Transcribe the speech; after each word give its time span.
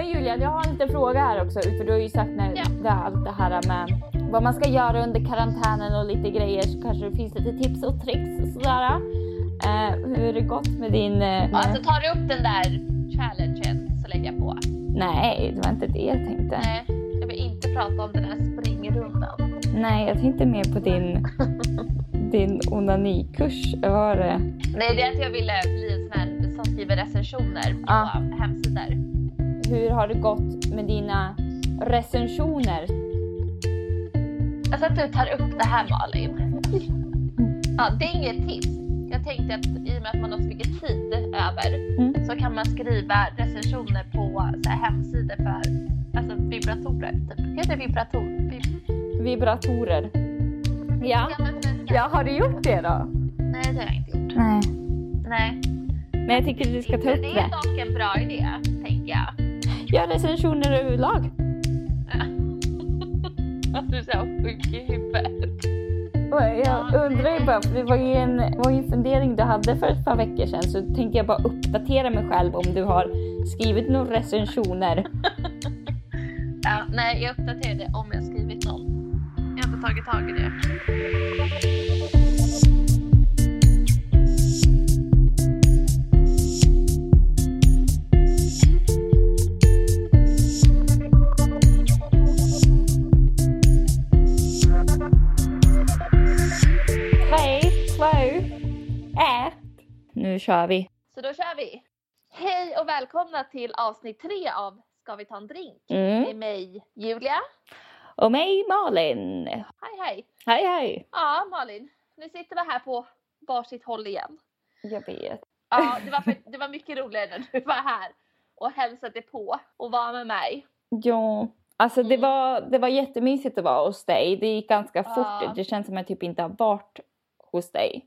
Men 0.00 0.08
Julia, 0.08 0.36
jag 0.36 0.48
har 0.50 0.64
en 0.66 0.72
liten 0.72 0.88
fråga 0.88 1.20
här 1.20 1.42
också. 1.44 1.60
För 1.60 1.84
du 1.84 1.92
har 1.92 1.98
ju 1.98 2.08
sagt 2.08 2.30
när 2.36 2.52
Ja. 2.56 2.62
det 2.82 2.90
allt 2.90 3.24
det 3.24 3.32
här 3.38 3.60
med 3.68 4.02
vad 4.30 4.42
man 4.42 4.54
ska 4.54 4.68
göra 4.70 5.02
under 5.04 5.20
karantänen 5.24 5.94
och 6.00 6.06
lite 6.16 6.30
grejer 6.30 6.62
så 6.62 6.82
kanske 6.82 7.04
det 7.04 7.16
finns 7.16 7.34
lite 7.34 7.52
tips 7.58 7.82
och 7.84 8.00
tricks 8.04 8.42
och 8.42 8.48
sådär. 8.62 8.90
Eh, 9.64 9.90
hur 10.16 10.26
har 10.26 10.32
det 10.32 10.40
gått 10.40 10.68
med 10.68 10.92
din... 10.92 11.22
Eh, 11.22 11.42
Alltså 11.52 11.82
tar 11.82 12.00
du 12.00 12.08
upp 12.20 12.28
den 12.28 12.42
där 12.42 12.64
challengen 13.16 13.98
så 14.02 14.08
lägger 14.08 14.24
jag 14.32 14.38
på. 14.38 14.56
Nej, 14.94 15.52
det 15.54 15.60
var 15.66 15.70
inte 15.74 15.86
det 15.86 15.98
jag 16.04 16.16
tänkte. 16.26 16.58
Nej, 16.64 16.84
jag 17.20 17.26
vill 17.26 17.38
inte 17.40 17.68
prata 17.68 18.04
om 18.04 18.10
den 18.12 18.24
här 18.24 18.36
springrundan. 18.58 19.60
Nej, 19.74 20.08
jag 20.08 20.20
tänkte 20.20 20.46
mer 20.46 20.64
på 20.74 20.78
din, 20.78 21.26
din 22.30 22.60
onanikurs. 22.70 23.74
Var 23.74 24.16
det? 24.16 24.38
Nej, 24.78 24.96
det 24.96 25.02
är 25.02 25.12
att 25.12 25.18
jag 25.22 25.30
ville 25.30 25.52
bli 25.64 25.92
en 25.92 26.08
sån 26.08 26.20
här 26.20 26.54
som 26.56 26.64
skriver 26.64 26.96
recensioner 26.96 27.74
på 27.74 27.92
Ah. 27.92 28.04
hemsidor. 28.40 28.99
Hur 29.70 29.90
har 29.90 30.08
det 30.08 30.14
gått 30.14 30.66
med 30.74 30.84
dina 30.86 31.34
recensioner? 31.80 32.86
Alltså 34.72 34.86
att 34.86 34.96
du 34.96 35.08
tar 35.12 35.26
upp 35.40 35.58
det 35.58 35.64
här 35.66 35.86
Malin. 35.90 36.60
Ja, 37.78 37.90
det 37.98 38.04
är 38.04 38.16
inget 38.16 38.48
tips. 38.48 38.68
Jag 39.10 39.24
tänkte 39.24 39.54
att 39.54 39.66
i 39.66 39.98
och 39.98 40.02
med 40.02 40.10
att 40.14 40.20
man 40.20 40.32
har 40.32 40.38
så 40.38 40.44
mycket 40.44 40.80
tid 40.80 41.14
över 41.34 41.90
Mm. 41.98 42.24
så 42.26 42.36
kan 42.36 42.54
man 42.54 42.64
skriva 42.64 43.26
recensioner 43.36 44.04
på 44.12 44.50
så 44.64 44.70
här, 44.70 44.84
hemsidor 44.84 45.36
för 45.36 45.62
alltså, 46.18 46.34
vibratorer. 46.38 47.12
Typ. 47.12 47.46
Heter 47.58 47.76
det 47.76 47.86
vibrator? 47.86 48.20
Vib- 48.20 49.22
Vibratorer. 49.22 50.10
Ja. 51.02 51.28
Ja, 51.86 52.08
har 52.12 52.24
du 52.24 52.30
gjort 52.30 52.62
det 52.62 52.80
då? 52.80 53.06
Nej, 53.38 53.62
det 53.64 53.78
har 53.78 53.86
jag 53.86 53.96
inte 53.96 54.18
gjort. 54.18 54.36
Nej. 54.36 54.60
Nej. 55.28 55.60
Men 56.12 56.28
jag 56.36 56.44
tycker 56.44 56.72
du 56.72 56.82
ska 56.82 56.92
ta 56.92 56.98
upp 56.98 57.02
det 57.04 57.10
är 57.30 57.34
det. 57.34 57.50
dock 57.50 57.78
en 57.88 57.94
bra 57.94 58.14
idé. 58.20 58.46
Gör 59.92 60.06
recensioner 60.06 60.72
överlag. 60.72 61.30
Du 63.90 63.96
är 63.96 64.02
så 64.02 64.42
sjuk 64.42 64.66
i 64.74 64.92
huvudet. 64.92 65.64
Jag 66.64 66.94
undrar 66.94 67.38
ju 67.38 67.46
bara, 67.46 67.62
för 67.62 67.74
det 67.74 67.82
var 67.82 67.96
ju 67.96 68.12
en, 68.12 68.36
var 68.36 68.70
ju 68.70 68.78
en 68.78 68.90
fundering 68.90 69.36
du 69.36 69.42
hade 69.42 69.76
för 69.76 69.86
ett 69.86 70.04
par 70.04 70.16
veckor 70.16 70.46
sedan 70.46 70.62
så 70.62 70.94
tänkte 70.94 71.18
jag 71.18 71.26
bara 71.26 71.38
uppdatera 71.38 72.10
mig 72.10 72.28
själv 72.28 72.56
om 72.56 72.74
du 72.74 72.82
har 72.82 73.10
skrivit 73.46 73.90
några 73.90 74.10
recensioner. 74.10 75.06
Ja, 76.62 76.84
nej, 76.88 77.22
jag 77.22 77.30
uppdaterade 77.30 77.92
om 77.94 78.06
jag 78.12 78.24
skrivit 78.24 78.64
någon. 78.64 78.80
Jag 79.56 79.66
har 79.66 79.76
inte 79.76 79.88
tagit 79.88 80.04
tag 80.04 80.30
i 80.30 80.32
det. 80.32 81.99
Nu 100.30 100.38
kör 100.38 100.66
vi. 100.66 100.88
Så 101.14 101.20
då 101.20 101.34
kör 101.34 101.56
vi. 101.56 101.82
Hej 102.32 102.76
och 102.78 102.88
välkomna 102.88 103.44
till 103.44 103.72
avsnitt 103.72 104.20
tre 104.20 104.48
av 104.56 104.80
Ska 105.02 105.14
vi 105.16 105.24
ta 105.24 105.36
en 105.36 105.46
drink? 105.46 105.82
Mm. 105.90 106.22
Med 106.22 106.36
mig 106.36 106.84
Julia. 106.94 107.34
Och 108.16 108.32
mig 108.32 108.64
Malin. 108.68 109.46
Hej 109.46 109.64
hej. 109.98 110.26
Hej 110.46 110.66
hej. 110.66 111.08
Ja 111.12 111.46
Malin, 111.50 111.88
nu 112.16 112.28
sitter 112.28 112.56
vi 112.56 112.70
här 112.70 112.78
på 112.78 113.06
varsitt 113.48 113.84
håll 113.84 114.06
igen. 114.06 114.38
Jag 114.82 115.06
vet. 115.06 115.40
Ja, 115.70 115.98
det 116.04 116.10
var, 116.10 116.20
för, 116.20 116.34
det 116.44 116.58
var 116.58 116.68
mycket 116.68 116.98
roligare 116.98 117.28
när 117.30 117.46
du 117.52 117.60
var 117.60 117.74
här 117.74 118.12
och 118.54 118.70
hälsade 118.70 119.22
på 119.22 119.56
och 119.76 119.90
var 119.90 120.12
med 120.12 120.26
mig. 120.26 120.66
Ja, 120.88 121.48
alltså 121.76 122.02
det 122.02 122.14
Mm. 122.14 122.20
var, 122.30 122.60
det 122.60 122.78
var 122.78 122.88
jättemysigt 122.88 123.58
att 123.58 123.64
vara 123.64 123.86
hos 123.86 124.04
dig. 124.04 124.36
Det 124.36 124.46
gick 124.46 124.68
ganska 124.68 125.04
fort. 125.04 125.16
Ja. 125.16 125.52
Det 125.56 125.64
känns 125.64 125.86
som 125.86 125.96
att 125.96 126.10
jag 126.10 126.18
typ 126.18 126.22
inte 126.22 126.42
har 126.42 126.48
varit 126.58 127.00
hos 127.52 127.72
dig. 127.72 128.06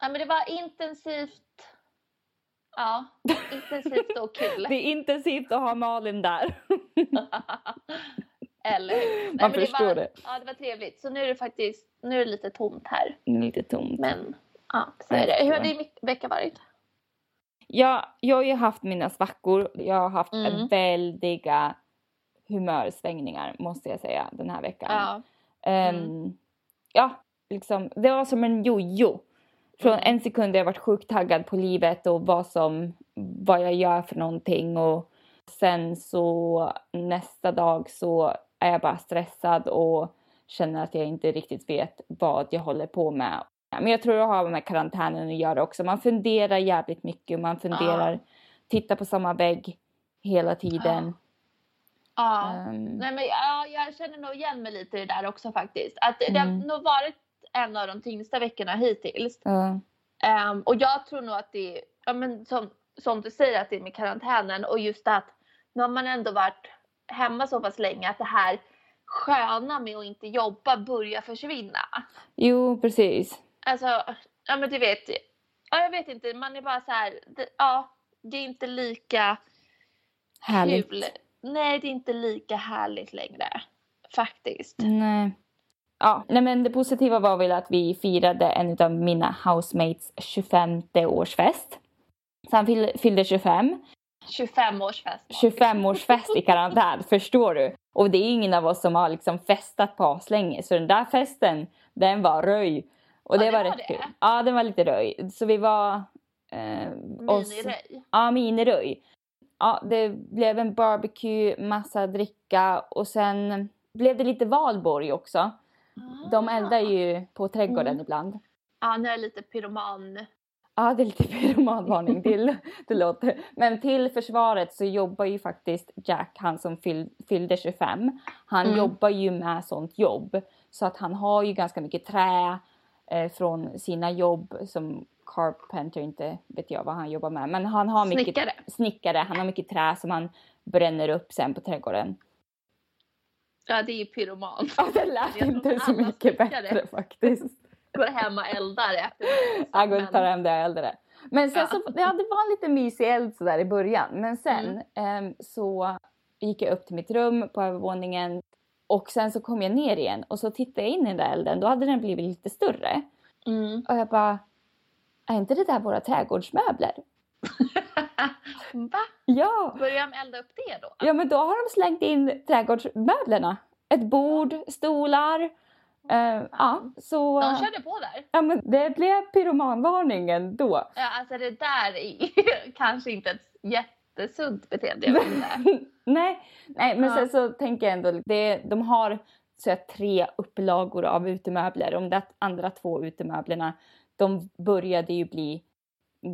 Ja, 0.00 0.08
men 0.08 0.18
det 0.20 0.24
var 0.24 0.50
intensivt. 0.50 1.42
Ja, 2.76 3.04
intensivt 3.52 4.18
och 4.18 4.34
kul. 4.34 4.62
Det 4.68 4.74
är 4.74 4.82
intensivt 4.82 5.52
att 5.52 5.60
ha 5.60 5.74
Malin 5.74 6.22
där. 6.22 6.54
Eller 8.64 8.94
hur? 8.94 9.38
Man 9.40 9.52
förstår 9.52 9.84
var, 9.86 9.94
det. 9.94 10.08
Ja, 10.24 10.38
det 10.38 10.44
var 10.46 10.54
trevligt. 10.54 11.00
Så 11.00 11.10
nu 11.10 11.20
är 11.20 11.26
det 11.26 11.34
faktiskt 11.34 11.88
nu 12.02 12.14
är 12.20 12.24
det 12.24 12.30
lite 12.30 12.50
tomt 12.50 12.82
här. 12.86 13.16
Lite 13.24 13.62
tomt. 13.62 14.00
Men 14.00 14.34
ja, 14.72 14.92
så 15.08 15.14
är 15.14 15.26
det. 15.26 15.44
Hur 15.44 15.52
har 15.52 15.60
din 15.60 15.84
vecka 16.02 16.28
varit? 16.28 16.60
Ja, 17.66 18.16
jag 18.20 18.36
har 18.36 18.42
ju 18.42 18.54
haft 18.54 18.82
mina 18.82 19.10
svackor. 19.10 19.70
Jag 19.74 19.94
har 20.00 20.10
haft 20.10 20.32
Mm. 20.32 20.68
väldiga 20.68 21.74
humörsvängningar 22.48 23.56
måste 23.58 23.88
jag 23.88 24.00
säga 24.00 24.28
den 24.32 24.50
här 24.50 24.62
veckan. 24.62 24.90
Ja. 24.92 25.22
Ehm, 25.70 25.96
Mm. 25.96 26.36
Ja, 26.92 27.10
liksom, 27.50 27.90
det 27.96 28.10
var 28.10 28.24
som 28.24 28.44
en 28.44 28.62
jojo. 28.64 29.20
Från 29.80 29.98
en 29.98 30.20
sekund 30.20 30.54
har 30.54 30.58
jag 30.58 30.64
varit 30.64 30.78
sjukt 30.78 31.08
taggad 31.08 31.46
på 31.46 31.56
livet 31.56 32.06
och 32.06 32.26
vad, 32.26 32.46
som, 32.46 32.92
vad 33.38 33.62
jag 33.62 33.74
gör 33.74 34.02
för 34.02 34.16
någonting 34.16 34.76
och 34.76 35.10
sen 35.50 35.96
så 35.96 36.72
nästa 36.92 37.52
dag 37.52 37.90
så 37.90 38.34
är 38.58 38.72
jag 38.72 38.80
bara 38.80 38.96
stressad 38.96 39.68
och 39.68 40.14
känner 40.46 40.82
att 40.84 40.94
jag 40.94 41.04
inte 41.06 41.32
riktigt 41.32 41.70
vet 41.70 42.00
vad 42.06 42.46
jag 42.50 42.60
håller 42.60 42.86
på 42.86 43.10
med. 43.10 43.44
Men 43.70 43.86
jag 43.86 44.02
tror 44.02 44.14
det 44.14 44.22
har 44.24 44.48
med 44.48 44.64
karantänen 44.64 45.28
att 45.28 45.36
göra 45.36 45.62
också. 45.62 45.84
Man 45.84 46.00
funderar 46.00 46.56
jävligt 46.56 47.02
mycket. 47.02 47.40
Man 47.40 47.60
funderar, 47.60 48.20
tittar 48.68 48.96
på 48.96 49.04
samma 49.04 49.34
vägg 49.34 49.78
hela 50.22 50.54
tiden. 50.54 51.14
ja. 52.16 52.52
Ehm, 52.52 52.84
Nej, 52.84 53.12
men, 53.14 53.24
ja, 53.24 53.66
jag 53.66 53.94
känner 53.96 54.18
nog 54.18 54.34
igen 54.34 54.62
mig 54.62 54.72
lite 54.72 54.96
i 54.96 55.00
det 55.00 55.14
där 55.14 55.26
också 55.28 55.52
faktiskt. 55.52 55.98
Att 56.00 56.18
det 56.20 56.26
Mm. 56.38 56.60
har 56.60 56.66
nog 56.68 56.82
varit 56.84 57.14
en 57.56 57.76
av 57.76 57.86
de 57.86 58.02
tyngsta 58.02 58.38
veckorna 58.38 58.72
hittills. 58.76 59.40
ja. 59.44 59.80
Ehm, 60.24 60.62
och 60.62 60.76
jag 60.76 61.06
tror 61.06 61.20
nog 61.22 61.34
att 61.34 61.52
det 61.52 61.78
är, 61.78 61.84
ja, 62.06 62.12
men 62.12 62.46
som, 62.46 62.70
som 63.00 63.20
du 63.20 63.30
säger, 63.30 63.60
att 63.60 63.70
det 63.70 63.76
är 63.76 63.80
med 63.80 63.94
karantänen 63.94 64.64
och 64.64 64.78
just 64.78 65.08
att 65.08 65.24
nu 65.74 65.82
har 65.82 65.88
man 65.88 66.06
ändå 66.06 66.32
varit 66.32 66.66
hemma 67.06 67.46
så 67.46 67.60
pass 67.60 67.78
länge 67.78 68.10
att 68.10 68.18
det 68.18 68.24
här 68.24 68.60
sköna 69.04 69.80
med 69.80 69.96
att 69.96 70.04
inte 70.04 70.26
jobba 70.26 70.76
börjar 70.76 71.20
försvinna. 71.20 71.78
Jo, 72.36 72.80
precis. 72.80 73.42
Alltså, 73.66 73.86
ja 74.46 74.56
men 74.56 74.70
du 74.70 74.78
vet, 74.78 75.08
ja, 75.70 75.82
jag 75.82 75.90
vet 75.90 76.08
inte, 76.08 76.34
man 76.34 76.56
är 76.56 76.62
bara 76.62 76.80
så 76.80 76.90
här, 76.90 77.20
det, 77.26 77.48
ja, 77.58 77.96
det 78.22 78.36
är 78.36 78.44
inte 78.44 78.66
lika 78.66 79.36
Härligt. 80.40 80.90
kul. 80.90 81.04
Nej, 81.42 81.78
det 81.78 81.86
är 81.86 81.90
inte 81.90 82.12
lika 82.12 82.56
härligt 82.56 83.12
längre. 83.12 83.48
Faktiskt. 84.14 84.76
Nej. 84.78 85.30
Ja, 85.98 86.22
nej 86.28 86.42
men 86.42 86.62
det 86.62 86.70
positiva 86.70 87.18
var 87.18 87.36
väl 87.36 87.52
att 87.52 87.66
vi 87.70 87.94
firade 87.94 88.46
en 88.46 88.76
av 88.80 88.90
mina 88.90 89.36
housemates 89.44 90.12
25 90.16 90.82
årsfest. 90.94 91.78
Så 92.50 92.56
han 92.56 92.66
fyll- 92.66 92.98
fyllde 92.98 93.24
25. 93.24 93.82
25-årsfest. 94.38 95.18
25-årsfest 95.42 96.36
i 96.36 96.40
karantän, 96.42 97.02
förstår 97.08 97.54
du? 97.54 97.74
Och 97.94 98.10
det 98.10 98.18
är 98.18 98.30
ingen 98.30 98.54
av 98.54 98.66
oss 98.66 98.80
som 98.80 98.94
har 98.94 99.08
liksom 99.08 99.38
festat 99.38 99.96
på 99.96 100.04
aslänge. 100.04 100.62
Så 100.62 100.74
den 100.74 100.86
där 100.86 101.04
festen, 101.04 101.66
den 101.94 102.22
var 102.22 102.42
röj. 102.42 102.86
Och 103.22 103.34
Ja, 103.36 103.38
det, 103.40 103.50
var 103.50 103.64
var 103.64 103.70
rätt 103.70 103.78
det. 103.78 103.94
kul. 103.94 104.04
Ja, 104.20 104.42
den 104.42 104.54
var 104.54 104.62
lite 104.62 104.84
röj. 104.84 105.30
Så 105.32 105.46
vi 105.46 105.56
var... 105.56 106.02
Eh, 106.52 106.88
Miniröj. 107.20 108.02
Ja, 108.10 108.30
miniröj. 108.30 109.02
Ja, 109.58 109.80
det 109.90 110.08
blev 110.08 110.58
en 110.58 110.74
barbecue, 110.74 111.56
massa 111.58 112.06
dricka 112.06 112.80
och 112.90 113.08
sen 113.08 113.68
blev 113.94 114.16
det 114.16 114.24
lite 114.24 114.44
valborg 114.44 115.12
också. 115.12 115.50
De 116.30 116.48
eldar 116.48 116.78
ju 116.80 117.26
på 117.34 117.48
trädgården 117.48 117.86
Mm. 117.92 118.00
ibland. 118.00 118.38
Ja, 118.80 118.96
nu 118.96 119.08
är 119.08 119.16
det 119.16 119.22
lite 119.22 119.42
pyroman. 119.42 120.18
Ja, 120.74 120.94
det 120.94 121.02
är 121.02 121.04
lite 121.06 121.24
pyromanvarning 121.24 122.22
till. 122.22 122.56
Det 122.86 122.94
låter. 122.94 123.40
Men 123.52 123.80
till 123.80 124.10
försvaret 124.10 124.74
så 124.74 124.84
jobbar 124.84 125.24
ju 125.24 125.38
faktiskt 125.38 125.90
Jack, 126.04 126.36
han 126.40 126.58
som 126.58 126.76
fyll, 126.76 127.08
fyllde 127.28 127.56
25. 127.56 128.18
Han 128.46 128.66
Mm. 128.66 128.78
jobbar 128.78 129.08
ju 129.08 129.30
med 129.30 129.64
sånt 129.64 129.98
jobb. 129.98 130.40
Så 130.70 130.86
att 130.86 130.96
han 130.96 131.14
har 131.14 131.42
ju 131.42 131.52
ganska 131.52 131.80
mycket 131.80 132.04
trä 132.04 132.58
eh, 133.10 133.30
från 133.32 133.78
sina 133.78 134.10
jobb 134.10 134.54
som 134.66 135.06
carpenter, 135.26 136.00
inte 136.00 136.38
vet 136.46 136.70
jag 136.70 136.84
vad 136.84 136.94
han 136.94 137.10
jobbar 137.10 137.30
med. 137.30 137.48
Men 137.48 137.66
han 137.66 137.88
har 137.88 138.06
mycket 138.06 138.24
Snickare. 138.24 138.52
snickare. 138.66 139.18
Han 139.18 139.36
har 139.36 139.44
mycket 139.44 139.68
trä 139.68 139.96
som 140.00 140.10
han 140.10 140.28
bränner 140.64 141.08
upp 141.08 141.32
sen 141.32 141.54
på 141.54 141.60
trädgården. 141.60 142.16
Ja, 143.66 143.82
det 143.82 143.92
är 143.92 143.96
ju 143.96 144.06
pyroman. 144.06 144.68
Ja, 144.76 144.88
det 144.94 145.04
lät 145.04 145.36
inte 145.36 145.80
så 145.80 145.92
mycket 145.92 146.38
bättre 146.38 146.86
faktiskt. 146.90 147.44
Går 147.92 148.06
hem 148.06 148.38
och 148.38 148.46
eldar 148.46 148.94
efter 148.94 149.26
Jag 149.72 149.90
går 149.90 150.02
och 150.02 150.12
tar 150.12 150.24
hem 150.24 150.42
det 150.42 150.50
jag 150.50 150.64
eldade. 150.64 150.96
Men 151.30 151.50
sen 151.50 151.60
Ja. 151.60 151.66
så, 151.66 151.82
ja 151.86 152.06
det 152.12 152.26
var 152.30 152.44
en 152.44 152.50
lite 152.50 152.68
mysig 152.68 153.08
eld 153.08 153.36
sådär 153.36 153.58
i 153.58 153.64
början. 153.64 154.08
Men 154.20 154.36
sen 154.36 154.82
Mm. 154.94 155.26
ehm, 155.26 155.34
så 155.40 155.96
gick 156.40 156.62
jag 156.62 156.72
upp 156.72 156.86
till 156.86 156.96
mitt 156.96 157.10
rum 157.10 157.48
på 157.54 157.62
övervåningen. 157.62 158.42
Och 158.86 159.10
sen 159.10 159.32
så 159.32 159.40
kom 159.40 159.62
jag 159.62 159.72
ner 159.72 159.96
igen 159.96 160.24
och 160.28 160.38
så 160.38 160.50
tittade 160.50 160.86
jag 160.86 160.90
in 160.90 161.02
i 161.06 161.08
den 161.08 161.16
där 161.16 161.32
elden. 161.32 161.60
Då 161.60 161.66
hade 161.66 161.86
den 161.86 162.00
blivit 162.00 162.24
lite 162.24 162.50
större. 162.50 163.02
Mm. 163.46 163.84
Och 163.88 163.96
jag 163.96 164.08
bara, 164.08 164.38
är 165.26 165.34
inte 165.34 165.54
det 165.54 165.64
där 165.64 165.80
våra 165.80 166.00
trädgårdsmöbler? 166.00 166.92
Va? 168.72 168.98
Ja, 169.24 169.76
Börjar 169.78 170.06
de 170.06 170.12
elda 170.18 170.38
upp 170.38 170.50
det 170.56 170.78
då? 170.82 171.06
ja 171.06 171.12
men 171.12 171.28
då 171.28 171.36
har 171.36 171.64
de 171.68 171.70
slängt 171.80 172.02
in 172.02 172.42
trädgårdsmöblerna. 172.46 173.56
Ett 173.88 174.02
bord, 174.02 174.54
stolar. 174.68 175.40
eh, 176.10 176.42
ja, 176.52 176.82
så... 176.96 177.40
De 177.40 177.56
körde 177.56 177.80
på 177.82 177.98
där. 178.00 178.24
Ja, 178.30 178.42
men 178.42 178.60
det 178.70 178.96
blev 178.96 179.22
pyromanvarningen 179.32 180.56
då. 180.56 180.82
Ja, 180.94 181.08
alltså 181.18 181.38
det 181.38 181.50
där 181.50 181.96
är 181.96 182.28
kanske 182.74 183.10
inte 183.10 183.30
ett 183.30 183.40
jättesunt 183.62 184.70
beteende. 184.70 185.06
Jag 185.06 185.24
nej, 186.04 186.40
nej, 186.66 186.96
men 186.96 187.08
Ja. 187.10 187.14
sen 187.16 187.28
så 187.28 187.48
tänker 187.48 187.86
jag 187.86 187.92
ändå, 187.92 188.20
det, 188.26 188.56
de 188.64 188.82
har 188.82 189.18
så 189.58 189.70
här, 189.70 189.76
tre 189.76 190.26
upplagor 190.38 191.04
av 191.04 191.28
utemöbler. 191.28 191.90
De 191.90 192.10
där 192.10 192.22
andra 192.38 192.70
två 192.70 193.04
utemöblerna, 193.04 193.72
de 194.16 194.48
började 194.58 195.12
ju 195.12 195.24
bli 195.24 195.62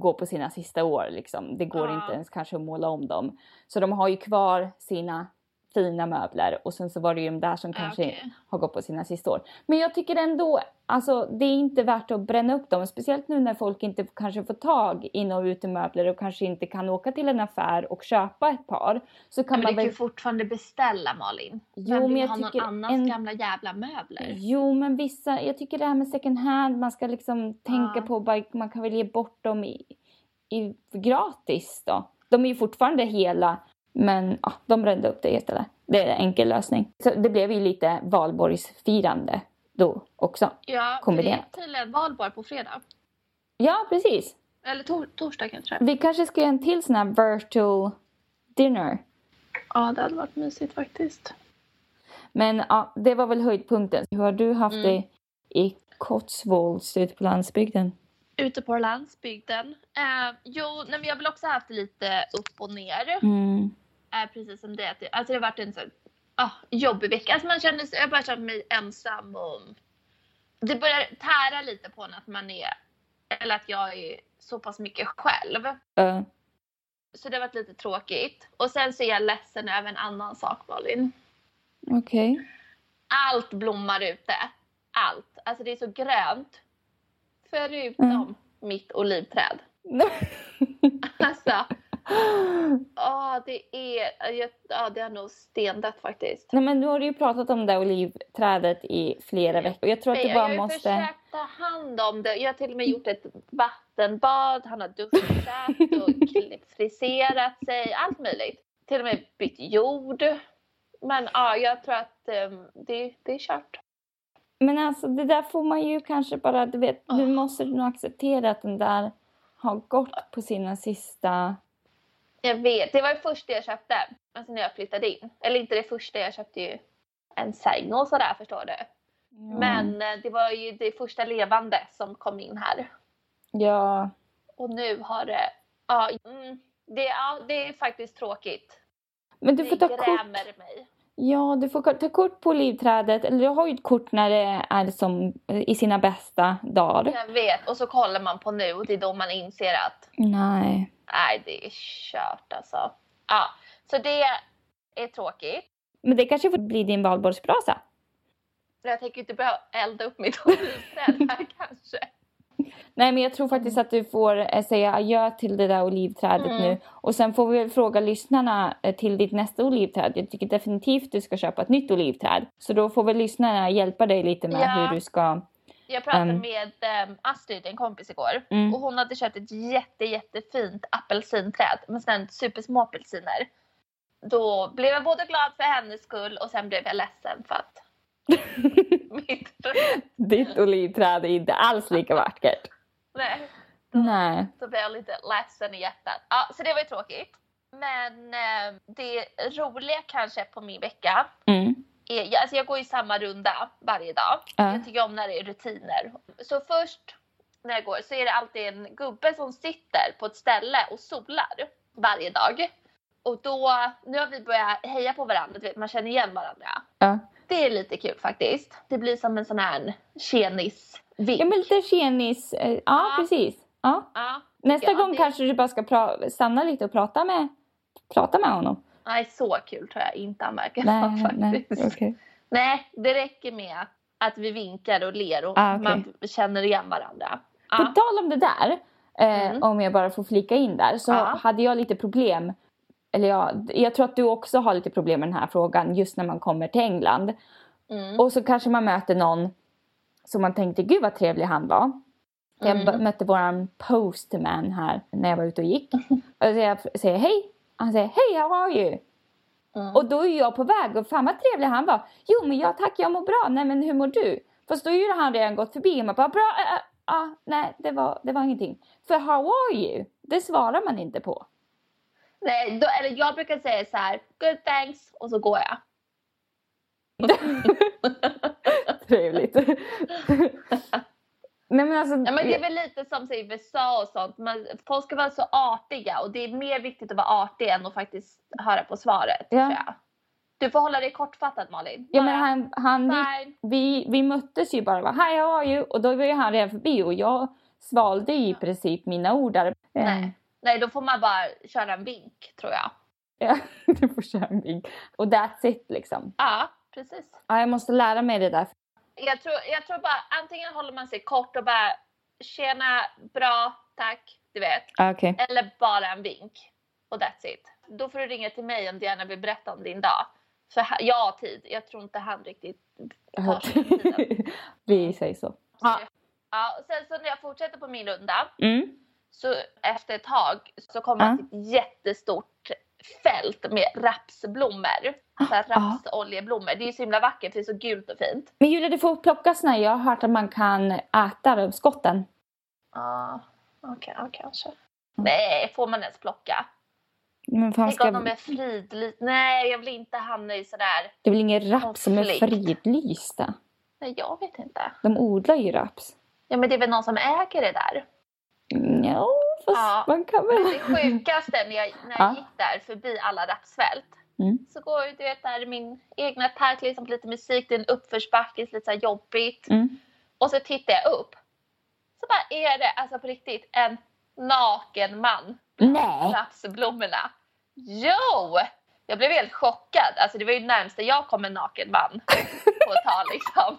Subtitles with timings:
[0.00, 1.58] gå på sina sista år liksom.
[1.58, 1.94] Det går Ja.
[1.94, 3.38] inte ens kanske att måla om dem.
[3.66, 5.26] Så de har ju kvar sina
[5.74, 8.32] fina möbler och sen så var det ju de där som kanske okej.
[8.48, 9.42] har gått på sina sista år.
[9.66, 12.86] Men jag tycker ändå, alltså det är inte värt att bränna upp dem.
[12.86, 16.88] Speciellt nu när folk inte kanske får tag i några utemöbler och kanske inte kan
[16.88, 19.00] åka till en affär och köpa ett par.
[19.30, 19.96] Så kan Men man du kan ju väl...
[19.96, 21.60] fortfarande beställa Malin.
[21.74, 24.34] Jo, men vill jag ha någon annans en- gamla jävla möbler?
[24.36, 28.02] Jo, men vissa, jag tycker det här med second hand, man ska liksom tänka Ja.
[28.02, 29.82] på, bara, man kan väl ge bort dem i,
[30.48, 32.08] i, gratis då.
[32.28, 33.56] De är ju fortfarande hela,
[33.92, 35.66] men ja, de brände upp det istället.
[35.86, 36.92] Det är en enkel lösning.
[37.02, 39.40] Så det blev ju lite valborgsfirande
[39.72, 40.50] då också.
[40.66, 41.56] Ja, för det kombinerat.
[41.56, 42.80] är tydligen valborg på fredag.
[43.56, 44.36] Ja, precis.
[44.64, 45.78] Eller tor- torsdag kanske.
[45.80, 47.04] Vi kanske ska göra en till sån här
[47.34, 47.90] virtual
[48.46, 48.98] dinner.
[49.74, 51.34] Ja, det hade varit mysigt faktiskt.
[52.32, 54.06] Men ja, det var väl höjdpunkten.
[54.10, 54.86] Hur har du haft Mm.
[54.86, 55.04] det
[55.60, 57.92] i Cotswolds ute på landsbygden?
[58.36, 59.74] Ute på landsbygden.
[59.96, 63.18] Eh, jo, nej, men jag har väl också haft lite upp och ner.
[63.22, 63.70] Mm.
[64.12, 64.96] Eh, precis som det.
[65.12, 65.80] Alltså det har varit en så
[66.34, 67.32] ah, jobbig vecka.
[67.32, 69.60] Alltså man känner sig, jag bara känt mig ensam och
[70.60, 72.68] det börjar tära lite på en att man är,
[73.28, 75.66] eller att jag är så pass mycket själv.
[76.00, 76.20] Uh,
[77.14, 78.48] Så det har varit lite tråkigt.
[78.56, 81.12] Och sen så är jag ledsen över en annan sak Malin.
[81.90, 82.48] Okej.
[83.08, 84.34] Allt blommar ute.
[84.92, 85.38] Allt.
[85.44, 86.60] Alltså det är så grönt.
[87.50, 88.34] Förutom Mm.
[88.60, 89.58] mitt olivträd.
[91.18, 91.66] Alltså,
[92.96, 96.52] åh, det är, jag- ja det har nog stendött faktiskt.
[96.52, 99.88] Nej men nu har du ju pratat om det olivträdet i flera veckor.
[99.88, 100.78] Jag tror att du jag bara har ju måste...
[100.78, 102.36] försökt ta hand om det.
[102.36, 108.18] Jag har till och med gjort ett vattenbad, han har duschat och friserat sig, allt
[108.18, 108.60] möjligt.
[108.86, 110.22] Till och med bytt jord.
[111.02, 113.80] Men ja, jag tror att ehm, det, det är kört.
[114.58, 117.28] Men alltså det där får man ju kanske bara, du vet, nu Åh.
[117.28, 119.10] måste du nog acceptera att den där
[119.56, 121.56] har gått på sina sista...
[122.44, 123.94] Jag vet, det var det första jag köpte.
[124.32, 125.30] Alltså när jag flyttade in.
[125.40, 126.78] Eller inte det första, jag köpte ju
[127.36, 128.84] en säng och sådär förstår du.
[129.58, 132.90] Men eh, det var ju det första levande som kom in här.
[133.50, 134.10] Ja.
[134.56, 135.50] Och nu har det,
[135.88, 138.78] ja, mm, det, ja, det är faktiskt tråkigt.
[139.40, 140.06] Men du det får ta kort.
[140.06, 140.86] grämer mig.
[141.14, 143.24] Ja, du får ta kort på olivträdet.
[143.24, 147.12] Eller du har ju ett kort när det är som eh, i sina bästa dagar.
[147.14, 150.08] Jag vet, och så kollar man på nu och det är då man inser att
[150.16, 150.92] Nej.
[151.12, 151.70] Nej, det är
[152.12, 152.90] kört alltså.
[153.28, 153.44] Ja,
[153.90, 154.22] så det
[154.94, 155.64] är tråkigt.
[156.02, 157.80] Men det kanske får bli din valborgsbrasa.
[158.82, 161.98] Jag tänker inte börja elda upp mitt olivträd här kanske.
[162.94, 166.46] Nej, men jag tror faktiskt att du får eh, säga adjö till det där olivträdet
[166.46, 166.62] Mm.
[166.62, 166.78] nu.
[166.86, 170.12] Och sen får vi fråga lyssnarna eh, till ditt nästa olivträd.
[170.14, 172.46] Jag tycker definitivt du ska köpa ett nytt olivträd.
[172.58, 174.68] Så då får väl lyssnarna hjälpa dig lite med Ja.
[174.88, 175.40] hur du ska...
[175.92, 176.40] Jag pratade Ehm.
[176.40, 176.72] med
[177.08, 178.42] um, Astrid, en kompis igår.
[178.50, 178.74] Mm.
[178.74, 183.48] Och hon hade köpt ett jätte, jättefint apelsinträd med sådana supersmå apelsiner.
[184.26, 187.78] Då blev jag både glad för hennes skull och sen blev jag ledsen för att
[189.28, 189.54] mitt
[190.16, 192.68] Ditt olivträd är inte alls lika vackert.
[193.14, 193.48] Nej,
[193.90, 194.46] Nej.
[194.60, 196.22] då blev jag lite ledsen i hjärtat.
[196.28, 197.36] Ja, så det var ju tråkigt.
[197.76, 199.24] Men eh, det
[199.58, 201.74] roliga kanske på min vecka Mm.
[202.18, 204.38] Är, jag- alltså jag går i samma runda varje dag.
[204.56, 204.72] Ja.
[204.72, 206.12] Jag tycker om när det är rutiner.
[206.48, 207.14] Så först
[207.64, 211.00] när jag går så är det alltid en gubbe som sitter på ett ställe och
[211.00, 211.52] solar
[211.92, 212.68] varje dag.
[213.22, 213.70] Och då,
[214.06, 216.66] nu har vi börjat heja på varandra, man känner igen varandra.
[216.98, 217.18] Ja.
[217.46, 218.74] Det är lite kul faktiskt.
[218.88, 221.40] Det blir som en sån här tjenis-vink.
[221.40, 222.52] Ja, men lite tjenis.
[222.52, 223.12] eh, Ja, Ja.
[223.18, 223.54] precis.
[223.82, 224.10] Ja.
[224.14, 227.48] Ja, Nästa Ja, gång det- kanske du bara ska stanna lite och prata med,
[228.14, 228.82] prata med honom.
[229.06, 231.94] Nej, så kul tror jag inte han verkar Nej, vara nej, faktiskt.
[231.94, 232.14] okej.
[232.50, 233.88] Nej, det räcker med att,
[234.28, 235.84] att vi vinkar och ler och Ah, okej.
[235.84, 237.38] man känner igen varandra.
[237.76, 237.92] På Ja.
[237.94, 238.78] tal om det där,
[239.18, 239.62] eh, Mm.
[239.62, 241.38] om jag bara får flika in där, så Ja.
[241.42, 242.52] hade jag lite problem.
[243.12, 246.16] Eller ja, jag tror att du också har lite problem med den här frågan just
[246.16, 247.32] när man kommer till England.
[247.90, 248.20] Mm.
[248.20, 249.50] Och så kanske man möter någon
[250.24, 251.92] som man tänkte, gud vad trevlig han var.
[252.60, 252.84] Jag Mm.
[252.86, 255.94] b- mötte våran postman här när jag var ute och gick.
[256.38, 257.51] Och så jag säger hej.
[257.76, 258.98] Han säger hej, how are you?
[259.76, 259.96] Mm.
[259.96, 262.08] Och då är jag på väg och fan vad trevlig han var.
[262.26, 263.48] Jo men jag tack, jag mår bra.
[263.50, 264.40] Nej men hur mår du?
[264.68, 267.74] Fast då ju han redan gått förbi och man bara bra, äh, äh, ah, nej
[267.78, 268.78] det var, det var ingenting.
[269.08, 270.04] För how are you?
[270.22, 271.46] Det svarar man inte på.
[272.40, 275.78] Nej, då, eller jag brukar säga så här, good thanks, och så går jag.
[279.08, 279.56] Trevligt.
[281.72, 282.14] Nej men alltså.
[282.14, 284.38] Ja, men det är väl lite som i USA och sånt.
[284.38, 287.86] Man, folk ska vara så artiga och det är mer viktigt att vara artig än
[287.86, 289.46] att faktiskt höra på svaret.
[289.50, 289.94] Ja.
[290.58, 292.08] Du får hålla dig kortfattad Malin.
[292.12, 293.56] Ja men han, han fine.
[293.62, 295.82] vi, vi möttes ju bara Hi how are you?
[295.82, 299.66] Och då var ju han redan förbi och jag svalde i princip mina ord där.
[299.66, 300.38] Eh, Nej.
[300.62, 302.90] Nej, då får man bara köra en vink tror jag.
[303.38, 304.86] Ja, du får köra en vink.
[305.16, 306.32] Och that's it liksom.
[306.36, 307.24] Ja, precis.
[307.46, 308.66] Ja, jag måste lära mig det där.
[309.14, 311.92] Jag tror, jag tror bara antingen håller man sig kort och bara
[312.44, 313.00] tjena,
[313.34, 314.82] bra, tack, du vet.
[314.98, 315.36] Ah, Okej.
[315.48, 316.52] Eller bara en vink.
[317.08, 317.68] Och that's it.
[317.88, 320.26] Då får du ringa till mig om du gärna vill berätta om din dag.
[320.74, 321.60] För jag har tid.
[321.64, 322.80] Jag tror inte han riktigt
[323.36, 324.52] tar sig tiden.
[324.84, 325.56] Vi säger så.
[325.80, 326.00] Ja.
[326.50, 328.96] Ja, och sen så när jag fortsätter på min runda Mm.
[329.30, 331.36] så efter ett tag så kommer Ja.
[331.36, 332.51] till ett jättestort
[333.22, 335.14] fält med rapsblommor.
[335.48, 335.74] Så här Ja.
[335.76, 336.66] rapsoljeblommor.
[336.66, 338.52] Det är ju så himla vackert det är så gult och fint.
[338.58, 342.24] Men Julia, det får plockas när jag har hört att man kan äta skotten.
[342.94, 343.40] Ja,
[343.80, 344.68] okej, ja, kanske.
[345.14, 346.66] Nej, får man ens plocka?
[347.46, 348.08] Men fan Tänk ska...
[348.08, 349.24] om de är fridlysta.
[349.24, 351.12] Nej, jag vill inte hamna i sådär.
[351.22, 353.54] Det är väl ingen raps som är fridlysta?
[354.00, 354.92] Nej, jag vet inte.
[355.02, 356.16] De odlar ju raps.
[356.48, 358.04] Ja, men det är väl någon som äger det där.
[358.74, 359.28] Mm, Ja,
[359.64, 360.04] fast Ja.
[360.08, 360.72] man kan Men väl...
[360.72, 362.24] det sjukaste när jag, när Ja.
[362.24, 364.04] jag gick där förbi alla rapsfält.
[364.38, 364.58] Mm.
[364.72, 368.60] Så går du vet, där min egna takt, liksom lite musik, det är en uppförsbacke,
[368.62, 369.68] lite så jobbigt.
[369.68, 369.98] Mm.
[370.38, 371.34] Och så tittar jag upp.
[372.20, 373.96] Så bara är det, alltså på riktigt, en
[374.36, 376.32] naken man Nej!
[376.34, 377.30] rapsblommorna.
[377.74, 378.58] Jo!
[379.06, 380.14] Jag blev helt chockad.
[380.16, 382.10] Alltså det var ju närmsta jag kom en naken man
[382.86, 383.78] på ett tag liksom.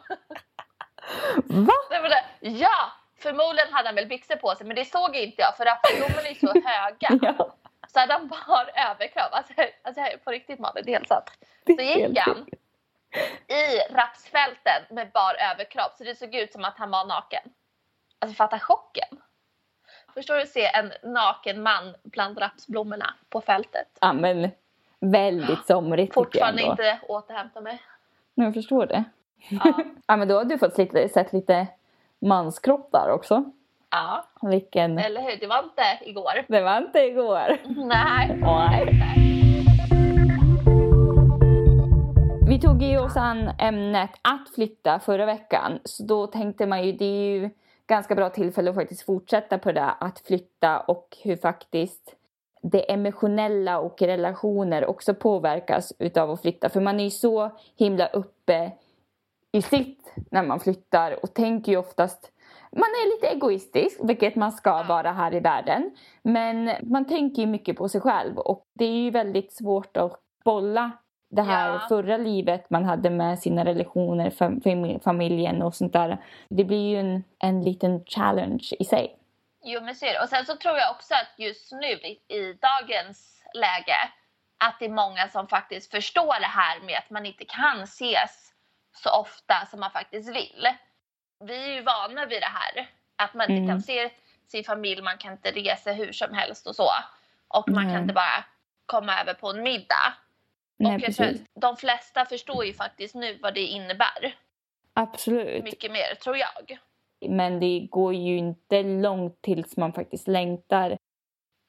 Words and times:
Va? 1.66 1.74
Det 1.90 2.00
var 2.02 2.10
det. 2.10 2.24
Ja! 2.40 2.92
Förmodligen 3.24 3.74
hade 3.74 3.88
han 3.88 3.96
väl 3.96 4.08
byxor 4.08 4.36
på 4.36 4.56
sig 4.56 4.68
men 4.68 4.76
det 4.76 4.86
såg 4.86 5.16
inte 5.16 5.42
jag 5.42 5.58
för 5.58 5.66
rapsblommorna 5.66 6.28
är 6.30 6.36
så 6.36 6.54
höga. 6.70 7.36
Ja, 7.38 7.54
Så 7.88 8.00
hade 8.00 8.14
han 8.14 8.28
bara 8.28 8.90
överkropp. 8.92 9.32
Alltså, 9.32 9.54
alltså 9.84 10.02
på 10.24 10.32
riktigt 10.32 10.60
Malin, 10.60 10.84
det 10.86 10.92
är 10.92 10.96
helt 10.96 11.08
sant. 11.08 11.32
Så 11.66 11.82
gick 11.82 12.18
han 12.20 12.46
i 13.48 13.94
rapsfälten 13.94 14.82
med 14.90 15.12
bar 15.12 15.36
överkropp 15.52 15.94
så 15.98 16.04
det 16.04 16.16
såg 16.16 16.36
ut 16.36 16.52
som 16.52 16.66
att 16.66 16.78
han 16.78 16.92
var 16.92 17.06
naken. 17.06 17.42
Alltså 18.20 18.36
fatta 18.36 18.60
chocken. 18.60 19.08
Förstår 20.14 20.36
du 20.36 20.42
att 20.42 20.50
se 20.50 20.66
en 20.66 20.92
naken 21.04 21.64
man 21.64 21.96
bland 22.04 22.38
rapsblommorna 22.42 23.14
på 23.30 23.42
fältet? 23.42 23.88
Ja, 24.02 24.14
men 24.14 24.52
väldigt 25.00 25.66
somrigt 25.68 26.14
Fortfarande 26.14 26.62
inte 26.62 27.00
återhämta 27.08 27.62
mig. 27.62 27.82
Nu 28.34 28.46
jag 28.46 28.54
förstår 28.54 28.86
det. 28.86 29.04
Ja. 29.50 29.74
Ja, 30.08 30.16
men 30.18 30.28
då 30.28 30.38
har 30.38 30.44
du 30.44 30.58
fått 30.58 30.78
lite, 30.78 31.10
sett 31.10 31.34
lite 31.34 31.68
manskropp 32.24 32.92
där 32.92 33.10
också. 33.12 33.44
ja, 33.92 34.24
Vilken... 34.42 34.98
eller 34.98 35.22
hur? 35.22 35.40
Det 35.40 35.48
var 35.48 35.64
inte 35.64 36.10
igår. 36.10 36.46
Det 36.48 36.62
var 36.62 36.78
inte 36.78 37.00
igår. 37.00 37.58
Nej. 37.88 38.38
Nej. 38.42 39.00
Vi 42.48 42.60
tog 42.60 42.82
ju 42.84 43.00
oss 43.00 43.18
an 43.18 43.52
ämnet 43.60 44.10
att 44.22 44.50
flytta 44.56 45.00
förra 45.00 45.26
veckan. 45.26 45.80
Så 45.84 46.04
då 46.04 46.28
tänkte 46.28 46.66
man 46.66 46.86
ju, 46.86 46.92
det 46.92 47.06
är 47.06 47.36
ju 47.36 47.50
ganska 47.88 48.16
bra 48.16 48.30
tillfälle 48.30 48.70
att 48.70 48.76
faktiskt 48.76 49.06
fortsätta 49.06 49.58
på 49.58 49.72
det. 49.72 49.92
Att 50.00 50.20
flytta 50.20 50.80
och 50.80 51.18
hur 51.24 51.36
faktiskt 51.36 52.16
det 52.62 52.92
emotionella 52.92 53.80
och 53.80 54.02
relationer 54.02 54.86
också 54.86 55.14
påverkas 55.14 55.94
utav 56.00 56.32
att 56.32 56.42
flytta. 56.42 56.70
För 56.70 56.82
man 56.82 57.00
är 57.00 57.04
ju 57.04 57.10
så 57.10 57.52
himla 57.76 58.08
uppe 58.08 58.72
i 59.54 59.62
sitt 59.62 60.14
när 60.32 60.44
man 60.44 60.60
flyttar 60.60 61.24
och 61.24 61.34
tänker 61.34 61.72
ju 61.72 61.78
oftast 61.78 62.30
man 62.72 62.90
är 62.90 63.16
lite 63.16 63.28
egoistisk, 63.28 64.00
vilket 64.04 64.36
man 64.36 64.52
ska 64.52 64.84
vara 64.84 65.12
här 65.12 65.34
i 65.34 65.40
världen. 65.40 65.92
Men 66.22 66.72
man 66.84 67.06
tänker 67.08 67.42
ju 67.42 67.48
mycket 67.48 67.78
på 67.78 67.90
sig 67.90 68.02
själv 68.02 68.38
och 68.38 68.66
det 68.74 68.86
är 68.86 68.92
ju 69.04 69.10
väldigt 69.12 69.54
svårt 69.54 69.98
att 69.98 70.20
bolla 70.46 70.92
det 71.30 71.42
här 71.42 71.70
Ja. 71.74 71.86
förra 71.90 72.18
livet 72.18 72.70
man 72.70 72.86
hade 72.86 73.10
med 73.10 73.40
sina 73.40 73.66
relationer, 73.66 74.30
fam- 74.30 74.62
fam- 74.64 75.00
familjen 75.04 75.62
och 75.62 75.76
sånt 75.76 75.94
där. 75.94 76.18
Det 76.50 76.64
blir 76.64 76.90
ju 76.90 76.98
en, 77.00 77.24
en 77.40 77.62
liten 77.64 78.06
challenge 78.06 78.64
i 78.80 78.86
sig. 78.86 79.18
Jo 79.64 79.82
men 79.82 79.96
det. 80.02 80.20
Och 80.24 80.30
sen 80.30 80.46
så 80.46 80.56
tror 80.56 80.78
jag 80.78 80.92
också 80.92 81.14
att 81.14 81.40
just 81.40 81.72
nu 81.72 81.88
i, 81.88 82.20
i 82.28 82.54
dagens 82.54 83.44
läge 83.54 83.98
att 84.66 84.80
det 84.80 84.86
är 84.86 84.90
många 84.90 85.28
som 85.28 85.48
faktiskt 85.48 85.92
förstår 85.92 86.40
det 86.40 86.48
här 86.48 86.80
med 86.86 86.98
att 86.98 87.10
man 87.10 87.26
inte 87.26 87.46
kan 87.46 87.82
ses 87.84 88.53
så 88.94 89.10
ofta 89.10 89.66
som 89.72 89.80
man 89.80 89.92
faktiskt 89.92 90.30
vill. 90.30 90.68
Vi 91.40 91.64
är 91.70 91.74
ju 91.76 91.82
vana 91.82 92.26
vid 92.26 92.42
det 92.42 92.46
här. 92.54 92.90
Att 93.16 93.34
man 93.34 93.44
inte 93.52 93.62
Mm. 93.64 93.70
kan 93.70 93.82
se 93.82 94.10
sin 94.48 94.64
familj, 94.64 95.02
man 95.02 95.18
kan 95.18 95.32
inte 95.32 95.52
resa 95.52 95.92
hur 95.92 96.12
som 96.12 96.34
helst 96.34 96.68
och 96.68 96.76
så. 96.76 96.90
Och 97.48 97.70
man 97.70 97.84
Nej. 97.86 97.94
kan 97.94 98.02
inte 98.02 98.14
bara 98.14 98.46
komma 98.86 99.22
över 99.22 99.34
på 99.34 99.50
en 99.50 99.64
middag. 99.64 100.14
Nej, 100.78 100.96
och 100.96 101.02
jag 101.02 101.16
tror 101.16 101.28
att 101.28 101.36
de 101.62 101.78
flesta 101.78 102.26
förstår 102.26 102.66
ju 102.66 102.74
faktiskt 102.74 103.16
nu 103.16 103.38
vad 103.42 103.54
det 103.54 103.62
innebär. 103.66 104.36
Absolut. 104.94 105.64
Mycket 105.64 105.92
mer, 105.92 106.16
tror 106.16 106.38
jag. 106.38 106.78
Men 107.30 107.60
det 107.60 107.88
går 107.92 108.14
ju 108.14 108.38
inte 108.38 108.84
långt 108.84 109.42
tills 109.42 109.78
man 109.78 109.94
faktiskt 109.94 110.28
längtar 110.28 110.98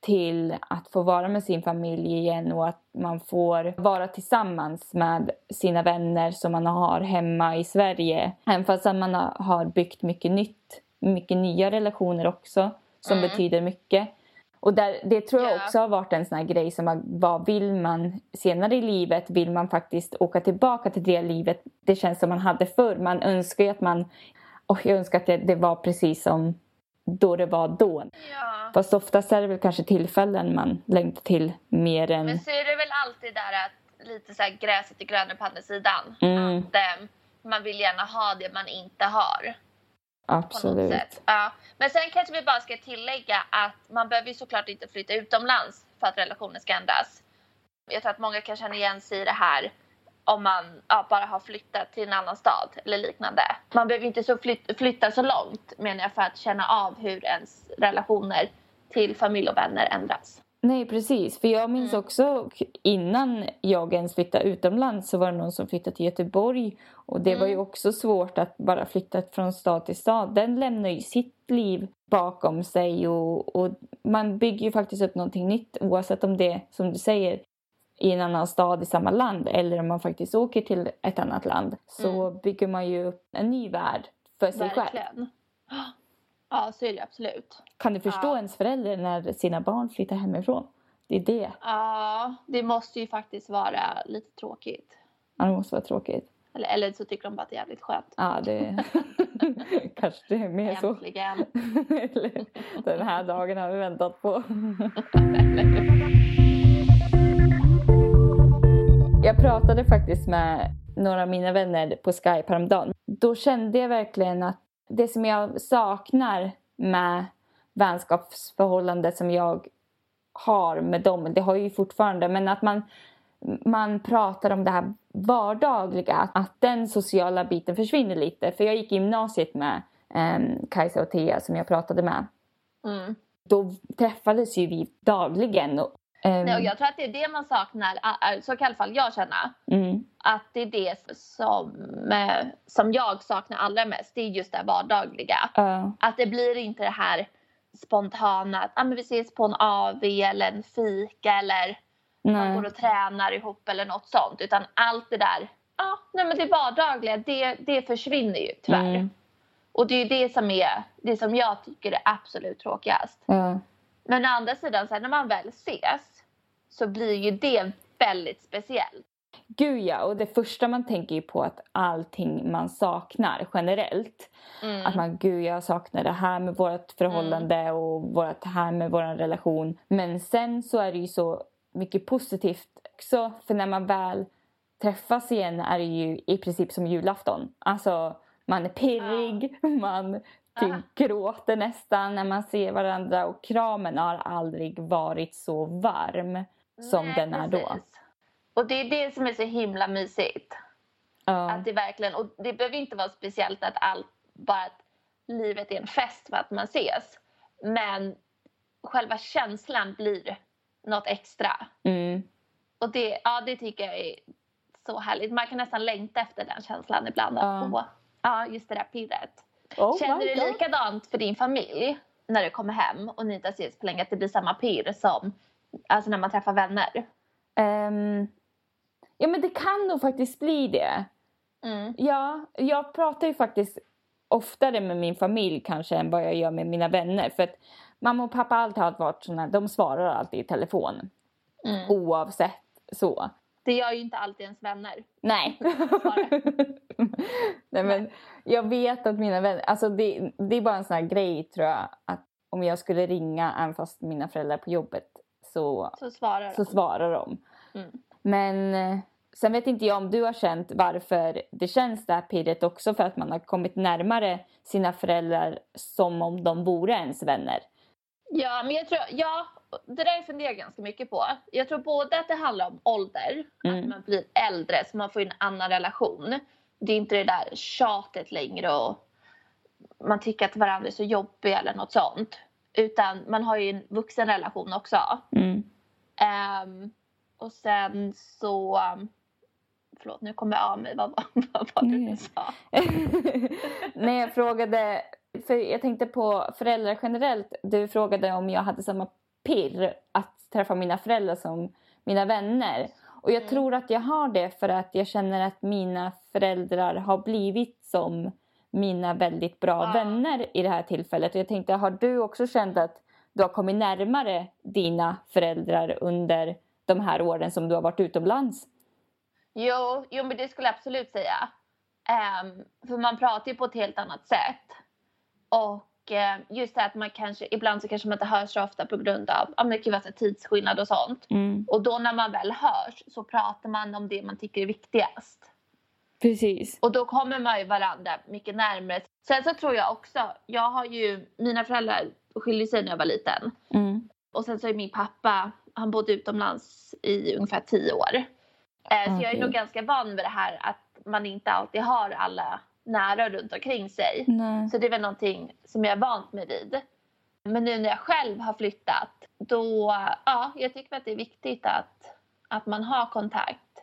till 0.05 0.55
att 0.61 0.89
få 0.93 1.03
vara 1.03 1.29
med 1.29 1.45
sin 1.45 1.63
familj 1.63 2.19
igen 2.19 2.53
och 2.53 2.69
att 2.69 2.81
man 2.99 3.21
får 3.21 3.75
vara 3.77 4.09
tillsammans 4.09 4.95
med 4.95 5.31
sina 5.51 5.83
vänner 5.83 6.31
som 6.31 6.53
man 6.53 6.67
har 6.67 7.01
hemma 7.01 7.57
i 7.57 7.65
Sverige. 7.65 8.33
Även 8.47 8.65
fast 8.65 8.87
att 8.87 8.97
man 8.97 9.15
har- 9.15 9.65
byggt 9.65 10.03
mycket 10.03 10.31
nytt, 10.33 10.81
mycket 11.01 11.37
nya 11.37 11.71
relationer 11.71 12.27
också 12.27 12.71
som 13.01 13.19
Mm. 13.19 13.31
betyder 13.31 13.61
mycket. 13.61 14.09
Och 14.61 14.75
där, 14.75 14.97
det 15.05 15.21
tror 15.21 15.43
jag 15.43 15.53
Ja. 15.53 15.57
också 15.65 15.79
har 15.79 15.89
varit 15.89 16.13
en 16.13 16.27
sån 16.27 16.39
här 16.39 16.45
grej 16.45 16.71
som 16.71 17.03
vad 17.05 17.47
vill 17.47 17.73
man 17.73 18.21
senare 18.33 18.75
i 18.77 18.81
livet? 18.83 19.31
Vill 19.31 19.51
man 19.51 19.69
faktiskt 19.69 20.15
åka 20.21 20.41
tillbaka 20.41 20.91
till 20.91 21.03
det 21.03 21.23
livet 21.23 21.63
det 21.81 21.97
känns 21.97 22.19
som 22.19 22.29
man 22.29 22.39
hade 22.39 22.67
förr? 22.67 22.97
Man 22.97 23.23
önskar 23.23 23.65
ju 23.65 23.71
att 23.71 23.81
man 23.81 24.05
och 24.67 24.87
jag 24.87 24.99
önskar 24.99 25.19
att 25.19 25.27
det, 25.27 25.37
det 25.37 25.55
var 25.55 25.77
precis 25.77 26.23
som 26.23 26.55
då 27.05 27.37
det 27.37 27.47
var 27.47 27.69
då. 27.69 28.11
Ja. 28.33 28.71
Fast 28.75 28.95
oftast 28.95 29.33
är 29.33 29.41
det 29.41 29.47
väl 29.47 29.59
kanske 29.59 29.85
tillfällen 29.85 30.55
man 30.55 30.83
längtar 30.87 31.23
till 31.23 31.53
mer 31.69 32.11
än... 32.11 32.27
Men 32.27 32.39
så 32.39 32.51
är 32.51 32.65
det 32.65 32.77
väl 32.77 32.89
alltid 33.07 33.35
där 33.35 33.53
att 33.53 34.07
lite 34.07 34.35
så 34.35 34.43
här 34.43 34.51
gräset 34.51 35.01
är 35.01 35.05
grönare 35.05 35.37
på 35.37 35.45
andra 35.45 35.63
sidan. 35.63 36.17
Mm. 36.21 36.59
Att 36.59 36.75
eh, 36.75 37.07
man 37.43 37.63
vill 37.63 37.81
gärna 37.81 38.05
ha 38.05 38.35
det 38.35 38.53
man 38.55 38.69
inte 38.69 39.05
har. 39.05 39.55
Absolut. 40.27 41.23
Ja. 41.27 41.53
Men 41.79 41.91
sen 41.91 42.03
kanske 42.13 42.33
vi 42.33 42.43
bara 42.43 42.61
ska 42.61 42.77
tillägga 42.77 43.37
att 43.51 43.91
man 43.91 44.09
behöver 44.09 44.29
ju 44.29 44.35
såklart 44.35 44.69
inte 44.69 44.89
flytta 44.89 45.15
utomlands 45.15 45.87
för 46.01 46.07
att 46.07 46.19
relationen 46.19 46.61
ska 46.61 46.73
ändras. 46.73 47.23
Jag 47.91 48.03
tror 48.03 48.11
att 48.11 48.19
många 48.19 48.41
kan 48.41 48.57
känna 48.57 48.75
igen 48.75 49.01
sig 49.01 49.21
i 49.21 49.25
det 49.25 49.31
här 49.31 49.73
om 50.25 50.43
man 50.43 50.65
ja, 50.89 51.07
bara 51.11 51.25
har 51.27 51.41
flyttat 51.41 51.93
till 51.93 52.03
en 52.03 52.13
annan 52.13 52.37
stad 52.37 52.69
eller 52.85 52.99
liknande. 52.99 53.43
Man 53.75 53.89
behöver 53.89 54.07
inte 54.07 54.23
så 54.23 54.37
flyt- 54.37 54.79
flytta 54.79 55.11
så 55.11 55.23
långt 55.23 55.73
menar 55.79 56.03
jag 56.03 56.13
för 56.13 56.23
att 56.23 56.37
känna 56.37 56.65
av 56.69 56.99
hur 56.99 57.25
ens 57.25 57.67
relationer 57.79 58.49
till 58.89 59.17
familj 59.17 59.49
och 59.49 59.57
vänner 59.57 59.89
ändras. 60.01 60.41
Nej, 60.61 60.87
precis. 60.87 61.41
För 61.41 61.49
jag 61.49 61.71
minns 61.71 61.93
Mm. 61.93 62.05
också 62.05 62.51
innan 62.83 63.45
jag 63.61 63.93
ens 63.95 64.15
flyttade 64.15 64.45
utomlands 64.45 65.11
så 65.11 65.19
var 65.19 65.33
det 65.33 65.39
någon 65.39 65.53
som 65.53 65.67
flyttade 65.67 65.97
till 65.97 66.07
Göteborg. 66.07 66.77
Och 66.93 67.21
det 67.21 67.37
var 67.37 67.47
ju 67.47 67.53
Mm. 67.53 67.63
också 67.67 67.93
svårt 67.93 68.39
att 68.39 68.57
bara 68.57 68.87
flytta 68.87 69.23
från 69.33 69.53
stad 69.53 69.87
till 69.87 69.97
stad. 69.97 70.35
Den 70.35 70.61
lämnar 70.61 70.89
ju 70.89 71.01
sitt 71.01 71.35
liv 71.51 71.89
bakom 72.11 72.65
sig 72.65 73.09
och, 73.09 73.57
och 73.57 73.71
man 74.05 74.39
bygger 74.39 74.65
ju 74.67 74.73
faktiskt 74.73 75.03
upp 75.03 75.15
någonting 75.15 75.49
nytt 75.49 75.77
oavsett 75.81 76.25
om 76.25 76.37
det 76.37 76.61
som 76.71 76.93
du 76.93 76.99
säger, 76.99 77.41
i 77.99 78.11
en 78.13 78.21
annan 78.21 78.47
stad 78.47 78.83
i 78.83 78.87
samma 78.87 79.11
land 79.11 79.49
eller 79.49 79.79
om 79.81 79.89
man 79.89 80.01
faktiskt 80.01 80.35
åker 80.35 80.61
till 80.61 80.91
ett 81.03 81.19
annat 81.19 81.45
land 81.45 81.77
så 81.87 82.31
bygger 82.31 82.67
man 82.67 82.89
ju 82.89 83.05
upp 83.05 83.23
en 83.33 83.51
ny 83.51 83.69
värld 83.69 84.09
för 84.41 84.51
sig 84.51 84.71
själv. 84.71 84.77
Verkligen. 84.95 85.31
Ja, 86.51 86.73
så 86.75 86.85
är 86.87 86.93
det 86.93 87.01
absolut. 87.03 87.63
Kan 87.77 87.95
du 87.95 88.01
förstå 88.01 88.27
Ja. 88.29 88.37
ens 88.37 88.57
förälder 88.57 88.97
när 88.97 89.33
sina 89.33 89.61
barn 89.61 89.89
flyttar 89.89 90.17
hemifrån? 90.17 90.67
Det 91.07 91.17
är 91.17 91.21
det. 91.21 91.53
Ja, 91.61 92.35
det 92.47 92.63
måste 92.63 93.01
ju 93.01 93.07
faktiskt 93.07 93.51
vara 93.51 93.81
lite 94.07 94.31
tråkigt. 94.41 94.93
Ja, 95.39 95.45
det 95.45 95.53
måste 95.53 95.75
vara 95.75 95.85
tråkigt. 95.85 96.31
Eller, 96.55 96.69
eller 96.69 96.93
så 96.93 97.05
tycker 97.05 97.25
de 97.25 97.37
bara 97.37 97.43
att 97.43 97.51
det 97.51 97.57
är 97.57 97.61
jävligt 97.61 97.83
skönt. 97.83 98.15
Ja, 98.17 98.41
det 98.45 98.85
kanske 99.97 100.21
det 100.29 100.35
är 100.45 100.49
mer 100.49 100.75
så. 100.75 100.89
Äntligen. 100.89 101.39
Eller, 101.91 102.45
Den 102.85 103.07
här 103.09 103.25
dagen 103.25 103.59
har 103.59 103.71
vi 103.71 103.79
väntat 103.79 104.23
på. 104.23 104.43
Jag 109.25 109.37
pratade 109.37 109.85
faktiskt 109.85 110.29
med 110.29 110.71
några 110.97 111.23
av 111.23 111.29
mina 111.29 111.53
vänner 111.53 111.97
på 111.97 112.13
Skype 112.13 112.45
häromdagen. 112.47 112.95
Då 113.07 113.35
kände 113.35 113.79
jag 113.79 113.89
verkligen 113.89 114.43
att 114.43 114.57
det 114.89 115.09
som 115.09 115.25
jag 115.25 115.61
saknar 115.61 116.51
med 116.77 117.25
vänskapsförhållandet 117.73 119.17
som 119.17 119.31
jag 119.31 119.67
har 120.33 120.81
med 120.81 121.03
dem, 121.03 121.35
det 121.35 121.41
har 121.41 121.55
jag 121.55 121.65
ju 121.65 121.71
fortfarande, 121.71 122.29
men 122.29 122.49
att 122.49 122.63
man, 122.63 122.83
man 123.65 124.01
pratar 124.01 124.51
om 124.51 124.65
det 124.65 124.71
här 124.71 124.95
vardagliga, 125.13 126.29
att 126.35 126.53
den 126.59 126.89
sociala 126.89 127.45
biten 127.45 127.77
försvinner 127.77 128.17
lite. 128.17 128.53
För 128.53 128.65
jag 128.65 128.77
gick 128.77 128.93
i 128.93 128.95
gymnasiet 128.95 129.55
med 129.55 129.83
um, 130.15 130.67
Kajsa 130.71 131.03
och 131.03 131.11
Thea 131.11 131.41
som 131.41 131.57
jag 131.57 131.67
pratade 131.67 132.03
med. 132.03 132.27
Mm. 132.85 133.15
Då 133.45 133.75
träffades 133.99 134.59
ju 134.59 134.67
vi 134.67 134.91
dagligen. 135.01 135.79
Och, 135.79 135.93
Nej, 136.25 136.55
och 136.55 136.61
jag 136.61 136.79
tror 136.79 136.89
att 136.89 136.97
det 136.97 137.05
är 137.05 137.13
det 137.13 137.29
man 137.29 137.45
saknar, 137.45 137.95
så 138.41 138.57
kan 138.57 138.65
i 138.65 138.67
alla 138.67 138.75
fall 138.75 138.97
jag 138.97 139.15
känna. 139.15 139.55
mm, 139.71 140.05
Att 140.25 140.43
det 140.53 140.61
är 140.61 140.67
det 140.67 141.17
som, 141.17 141.73
eh, 142.13 142.47
som 142.67 142.93
jag 142.93 143.23
saknar 143.23 143.59
allra 143.59 143.85
mest. 143.85 144.15
Det 144.15 144.21
är 144.21 144.29
just 144.29 144.53
det 144.53 144.63
vardagliga. 144.67 145.51
ja, 145.55 145.93
Att 146.01 146.17
det 146.17 146.27
blir 146.27 146.57
inte 146.57 146.83
det 146.83 146.91
här 146.91 147.29
spontana 147.83 148.63
att 148.63 148.71
ah, 148.75 148.85
men 148.85 148.95
vi 148.97 149.01
ses 149.01 149.35
på 149.35 149.45
en 149.45 149.55
AV 149.59 150.05
eller 150.05 150.53
en 150.53 150.63
fika 150.63 151.33
eller 151.33 151.79
man 152.25 152.35
nej, 152.35 152.55
går 152.57 152.67
och 152.67 152.75
tränar 152.75 153.33
ihop 153.33 153.69
eller 153.69 153.85
något 153.87 154.07
sånt. 154.07 154.41
Utan 154.41 154.63
allt 154.75 155.11
det 155.11 155.17
där, 155.17 155.49
ja, 155.77 155.99
nej 156.13 156.25
men 156.25 156.37
det 156.39 156.47
vardagliga, 156.47 157.17
det, 157.17 157.55
det 157.55 157.83
försvinner 157.83 158.39
ju 158.41 158.53
tyvärr. 158.63 158.95
Mm. 158.95 159.11
Och 159.73 159.87
det 159.87 159.95
är 159.95 160.09
det 160.09 160.29
som 160.33 160.51
är 160.51 160.83
det 160.97 161.17
som 161.17 161.35
jag 161.37 161.65
tycker 161.65 161.93
är 161.93 162.03
absolut 162.05 162.59
tråkigast. 162.59 163.23
ja, 163.27 163.59
Men 164.05 164.25
å 164.25 164.29
andra 164.29 164.55
sidan, 164.55 164.89
så 164.89 164.95
här, 164.95 165.01
när 165.01 165.09
man 165.09 165.29
väl 165.29 165.49
ses 165.49 166.14
så 166.79 166.87
blir 166.87 167.13
ju 167.13 167.31
det 167.31 167.73
väldigt 167.99 168.43
speciellt. 168.43 169.07
Gud 169.47 169.81
ja, 169.81 170.05
och 170.05 170.17
det 170.17 170.35
första 170.35 170.69
man 170.69 170.87
tänker 170.87 171.15
ju 171.15 171.23
på 171.23 171.43
att 171.43 171.61
allting 171.73 172.53
man 172.53 172.69
saknar 172.69 173.47
generellt. 173.55 174.31
Mm. 174.63 174.87
Att 174.87 174.95
man, 174.95 175.17
gud 175.17 175.43
jag 175.45 175.65
saknar 175.65 176.05
det 176.05 176.13
här 176.13 176.41
med 176.41 176.55
vårt 176.57 176.93
förhållande 176.99 177.71
och 177.73 178.03
vårt 178.03 178.45
här 178.45 178.73
med 178.73 178.91
vår 178.91 179.03
relation. 179.03 179.79
Men 179.89 180.21
sen 180.21 180.63
så 180.63 180.79
är 180.79 180.93
det 180.93 180.99
ju 180.99 181.07
så 181.07 181.43
mycket 181.73 182.07
positivt 182.07 182.69
också. 182.95 183.33
För 183.47 183.55
när 183.55 183.67
man 183.67 183.87
väl 183.87 184.25
träffas 184.83 185.33
igen 185.33 185.61
är 185.61 185.79
det 185.79 185.85
ju 185.85 186.21
i 186.27 186.39
princip 186.39 186.73
som 186.73 186.87
julafton. 186.87 187.53
Alltså 187.59 188.17
man 188.47 188.65
är 188.65 188.69
pirrig, 188.69 189.59
man 189.81 190.21
typ 190.61 190.73
Ah. 190.73 190.83
gråter 190.95 191.57
nästan 191.57 192.15
när 192.15 192.25
man 192.25 192.43
ser 192.43 192.73
varandra. 192.73 193.27
Och 193.27 193.45
kramen 193.45 193.99
har 193.99 194.15
aldrig 194.15 194.79
varit 194.79 195.35
så 195.35 195.65
varm 195.65 196.45
som 196.81 197.07
Nej, 197.07 197.15
den 197.15 197.35
är 197.35 197.49
då. 197.49 197.59
precis. 197.59 198.01
Och 198.55 198.67
det 198.67 198.75
är 198.75 198.91
det 198.91 199.15
som 199.15 199.27
är 199.27 199.33
så 199.33 199.43
himla 199.43 199.89
mysigt. 199.89 200.57
Ja. 201.25 201.51
Att 201.51 201.65
det 201.65 201.73
verkligen, 201.73 202.15
och 202.15 202.35
det 202.39 202.53
behöver 202.53 202.77
inte 202.77 202.97
vara 202.97 203.09
speciellt 203.09 203.65
att 203.65 203.75
allt, 203.77 204.07
bara 204.33 204.63
att 204.63 204.83
livet 205.27 205.73
är 205.73 205.81
en 205.81 205.87
fest 205.87 206.29
för 206.29 206.37
att 206.37 206.51
man 206.51 206.65
ses. 206.65 207.19
Men 207.63 208.17
själva 208.83 209.19
känslan 209.19 209.95
blir 209.95 210.37
något 210.87 211.07
extra. 211.07 211.67
Mm. 211.83 212.23
Och 212.79 212.91
det, 212.91 213.21
ja, 213.25 213.43
det 213.47 213.57
tycker 213.57 213.85
jag 213.85 213.99
är 213.99 214.17
så 214.87 214.99
härligt. 214.99 215.33
Man 215.33 215.47
kan 215.47 215.59
nästan 215.59 215.85
längta 215.85 216.21
efter 216.21 216.45
den 216.45 216.63
känslan 216.63 217.09
ibland. 217.09 217.39
Ja. 217.39 217.69
Få, 217.71 217.85
ja, 218.23 218.47
just 218.47 218.69
det 218.69 218.75
där 218.75 218.85
pirret. 218.85 219.45
Oh 219.77 219.99
Känner 219.99 220.19
du 220.19 220.53
likadant 220.53 221.07
för 221.07 221.19
din 221.19 221.37
familj 221.37 221.99
när 222.27 222.45
du 222.45 222.51
kommer 222.51 222.73
hem 222.73 223.09
och 223.09 223.27
ni 223.27 223.35
inte 223.35 223.53
setts 223.53 223.79
på 223.79 223.87
länge? 223.87 224.03
Att 224.03 224.11
det 224.11 224.17
blir 224.17 224.29
samma 224.29 224.55
pirr 224.55 224.93
som 224.93 225.33
alltså 225.89 226.11
när 226.11 226.19
man 226.19 226.31
träffar 226.31 226.53
vänner? 226.53 227.07
Ehm, 227.55 228.27
ja 229.19 229.29
men 229.29 229.41
det 229.41 229.51
kan 229.51 229.89
nog 229.89 230.01
faktiskt 230.01 230.39
bli 230.39 230.69
det. 230.69 231.05
Mm. 231.65 231.95
Ja, 231.99 232.47
jag 232.53 232.95
pratar 232.95 233.27
ju 233.27 233.35
faktiskt 233.35 233.79
oftare 234.29 234.81
med 234.81 234.97
min 234.97 235.15
familj 235.15 235.61
kanske 235.61 235.97
än 235.97 236.11
vad 236.11 236.25
jag 236.25 236.35
gör 236.35 236.51
med 236.51 236.67
mina 236.67 236.89
vänner. 236.89 237.31
För 237.31 237.43
att 237.43 237.57
mamma 237.99 238.25
och 238.25 238.33
pappa 238.33 238.57
alltid 238.57 238.83
har 238.83 238.95
varit 238.99 239.25
såna, 239.25 239.47
de 239.47 239.69
svarar 239.69 240.07
alltid 240.07 240.41
i 240.41 240.45
telefon. 240.45 241.11
Mm. 241.65 241.91
Oavsett 241.91 242.53
så. 242.93 243.31
Det 243.63 243.73
gör 243.73 243.93
ju 243.93 244.01
inte 244.01 244.17
alltid 244.17 244.45
ens 244.45 244.63
vänner. 244.63 245.05
Nej. 245.21 245.59
Nej 247.71 247.85
men 247.85 248.11
jag 248.45 248.69
vet 248.69 249.07
att 249.07 249.19
mina 249.19 249.41
vänner, 249.41 249.61
alltså 249.61 249.89
det, 249.89 250.33
det 250.39 250.57
är 250.57 250.61
bara 250.61 250.77
en 250.77 250.85
sån 250.85 250.95
här 250.95 251.03
grej 251.03 251.45
tror 251.45 251.67
jag. 251.67 251.89
Att 252.05 252.27
om 252.51 252.63
jag 252.63 252.79
skulle 252.79 253.07
ringa 253.07 253.55
även 253.59 253.75
fast 253.75 254.01
mina 254.01 254.29
föräldrar 254.29 254.55
är 254.55 254.59
på 254.59 254.71
jobbet 254.71 255.09
så, 255.55 255.91
Så 255.99 256.11
svarar 256.11 256.51
så 256.51 256.63
de. 256.65 256.71
svarar 256.71 257.13
de. 257.13 257.39
Mm. 257.75 257.91
Men 258.23 258.75
eh, 258.75 258.99
sen 259.37 259.53
vet 259.53 259.67
inte 259.67 259.87
jag 259.87 259.97
om 259.97 260.11
du 260.11 260.23
har 260.23 260.33
känt 260.33 260.73
varför 260.75 261.43
det 261.51 261.69
känns 261.69 262.07
det 262.07 262.13
här 262.15 262.21
pirret 262.23 262.63
också 262.63 262.95
för 262.95 263.05
att 263.05 263.17
man 263.17 263.33
har 263.33 263.39
kommit 263.39 263.77
närmare 263.77 264.39
sina 264.65 264.93
föräldrar 264.93 265.59
som 265.75 266.23
om 266.23 266.45
de 266.45 266.65
vore 266.65 266.93
ens 266.93 267.23
vänner. 267.23 267.61
Ja, 268.31 268.63
men 268.63 268.75
jag 268.75 268.89
tror, 268.89 269.01
ja, 269.11 269.47
det 269.87 270.05
där 270.05 270.23
funderar 270.23 270.49
jag 270.51 270.57
ganska 270.59 270.83
mycket 270.83 271.11
på. 271.11 271.25
Jag 271.53 271.69
tror 271.69 271.79
både 271.79 272.19
att 272.21 272.29
det 272.29 272.35
handlar 272.35 272.67
om 272.67 272.81
ålder, 272.83 273.45
att 273.65 273.71
Mm. 273.73 273.89
man 273.89 274.03
blir 274.07 274.25
äldre 274.51 274.77
så 274.91 274.97
man 274.97 275.11
får 275.11 275.21
en 275.21 275.33
annan 275.39 275.71
relation. 275.71 276.39
Det 276.79 276.93
är 276.93 276.97
inte 276.97 277.17
det 277.17 277.25
där 277.25 277.49
tjatet 277.57 278.33
längre 278.33 278.73
och 278.77 279.09
man 280.05 280.21
tycker 280.21 280.45
att 280.45 280.57
varandra 280.57 280.87
är 280.89 280.93
så 280.93 281.03
jobbiga 281.05 281.59
eller 281.61 281.75
något 281.75 281.93
sånt. 281.93 282.39
Utan 282.75 283.19
man 283.31 283.43
har 283.45 283.57
ju 283.57 283.71
en 283.71 283.83
vuxen 283.89 284.27
relation 284.27 284.73
också. 284.73 284.97
Mm. 285.31 285.63
Ehm, 286.21 286.91
och 287.39 287.53
sen 287.53 288.13
så... 288.17 288.79
um, 288.97 289.09
Förlåt, 290.01 290.21
nu 290.21 290.33
kommer 290.33 290.57
jag 290.57 290.73
av 290.73 290.79
mig. 290.79 290.95
Vad, 290.97 291.13
vad, 291.17 291.45
vad 291.53 291.71
var 291.75 291.83
det 291.83 292.11
du 292.11 292.17
sa? 292.17 292.55
Nej, 293.95 294.21
jag 294.21 294.35
frågade, 294.35 295.03
för 295.47 295.55
jag 295.55 295.81
tänkte 295.81 296.07
på 296.07 296.45
föräldrar 296.59 296.99
generellt. 297.03 297.53
Du 297.63 297.89
frågade 297.89 298.33
om 298.33 298.51
jag 298.51 298.61
hade 298.63 298.83
samma 298.83 299.07
pirr 299.45 299.95
att 300.13 300.51
träffa 300.53 300.75
mina 300.75 300.99
föräldrar 300.99 301.37
som 301.37 301.73
mina 302.05 302.25
vänner. 302.25 302.89
Och 303.23 303.31
jag 303.31 303.43
Mm. 303.43 303.49
tror 303.51 303.75
att 303.75 303.91
jag 303.91 304.01
har 304.01 304.29
det 304.29 304.61
för 304.61 304.69
att 304.69 304.89
jag 304.93 305.07
känner 305.07 305.41
att 305.47 305.63
mina 305.63 306.13
föräldrar 306.33 306.95
har 306.95 307.19
blivit 307.19 307.85
som 307.85 308.31
mina 308.75 309.15
väldigt 309.15 309.61
bra 309.61 309.85
Ja. 309.85 309.93
vänner 309.93 310.47
i 310.55 310.63
det 310.63 310.69
här 310.69 310.83
tillfället. 310.83 311.35
Och 311.35 311.41
jag 311.41 311.49
tänkte, 311.49 311.73
har 311.75 311.91
du 311.91 312.19
också 312.19 312.47
känt 312.47 312.77
att 312.79 312.97
du 313.33 313.43
har 313.43 313.49
kommit 313.49 313.77
närmare 313.77 314.47
dina 314.63 315.17
föräldrar 315.33 315.99
under 316.01 316.57
de 316.85 317.01
här 317.01 317.23
åren 317.23 317.51
som 317.51 317.69
du 317.69 317.75
har 317.75 317.83
varit 317.83 318.01
utomlands? 318.01 318.67
Jo, 319.55 320.05
jo, 320.11 320.25
men 320.25 320.37
det 320.37 320.49
skulle 320.49 320.69
jag 320.69 320.75
absolut 320.75 321.13
säga. 321.13 321.49
Ehm, 322.09 322.65
för 322.89 322.99
man 322.99 323.17
pratar 323.19 323.51
ju 323.53 323.57
på 323.57 323.65
ett 323.65 323.75
helt 323.75 323.99
annat 323.99 324.27
sätt. 324.29 324.71
Och 325.49 326.13
eh, 326.13 326.39
just 326.51 326.75
det 326.75 326.85
att 326.85 326.95
man 326.95 327.11
kanske, 327.11 327.49
ibland 327.51 327.83
så 327.83 327.89
kanske 327.89 328.09
man 328.09 328.17
inte 328.17 328.25
hörs 328.25 328.51
så 328.51 328.63
ofta 328.63 328.87
på 328.87 328.97
grund 328.97 329.31
av 329.31 329.55
men 329.57 329.71
det 329.71 329.79
kan 329.79 329.93
vara 329.93 330.03
tidsskillnad 330.03 330.81
och 330.81 330.89
sånt. 330.89 331.27
Mm. 331.31 331.65
Och 331.69 331.83
då 331.83 331.99
när 331.99 332.13
man 332.15 332.33
väl 332.33 332.53
hörs 332.53 333.03
så 333.07 333.25
pratar 333.25 333.69
man 333.69 333.95
om 333.95 334.09
det 334.09 334.23
man 334.23 334.37
tycker 334.37 334.61
är 334.61 334.67
viktigast. 334.67 335.51
Precis. 336.25 336.79
Och 336.81 336.93
då 336.93 337.05
kommer 337.05 337.39
man 337.39 337.59
ju 337.59 337.65
varandra 337.65 338.11
mycket 338.27 338.55
närmare. 338.55 339.01
Sen 339.27 339.45
så 339.45 339.55
tror 339.55 339.75
jag 339.75 339.93
också, 339.93 340.19
jag 340.47 340.71
har 340.71 340.85
ju, 340.85 341.27
mina 341.39 341.65
föräldrar 341.65 342.05
skilde 342.35 342.67
sig 342.67 342.83
när 342.83 342.91
jag 342.91 342.97
var 342.97 343.05
liten. 343.05 343.51
Mm. 343.75 344.09
Och 344.33 344.45
sen 344.45 344.59
så 344.59 344.69
är 344.69 344.75
min 344.75 344.91
pappa, 344.91 345.51
han 345.75 345.91
bodde 345.91 346.13
utomlands 346.13 346.95
i 347.03 347.35
ungefär 347.37 347.61
tio 347.61 347.93
år. 347.93 348.15
Eh, 348.91 349.17
Så 349.17 349.23
jag 349.23 349.33
är 349.35 349.41
nog 349.41 349.51
ganska 349.51 349.83
van 349.83 350.07
vid 350.09 350.17
det 350.17 350.29
här 350.29 350.59
att 350.61 351.07
man 351.07 351.27
inte 351.27 351.51
alltid 351.51 351.81
har 351.81 352.11
alla 352.11 352.61
nära 352.85 353.31
runt 353.31 353.53
omkring 353.53 353.91
sig. 353.91 354.25
Nej. 354.27 354.69
Så 354.69 354.79
det 354.79 354.87
är 354.87 354.91
väl 354.91 355.01
någonting 355.01 355.53
som 355.65 355.85
jag 355.85 355.93
är 355.93 355.97
vant 355.97 356.33
mig 356.33 356.47
vid. 356.47 356.81
Men 357.43 357.65
nu 357.65 357.79
när 357.79 357.89
jag 357.89 357.99
själv 357.99 358.41
har 358.41 358.53
flyttat, 358.55 359.25
då, 359.39 359.95
ja, 360.27 360.53
jag 360.57 360.75
tycker 360.75 360.97
att 360.97 361.05
det 361.05 361.13
är 361.13 361.17
viktigt 361.17 361.67
att, 361.67 362.17
att 362.49 362.67
man 362.67 362.85
har 362.85 363.07
kontakt. 363.07 363.74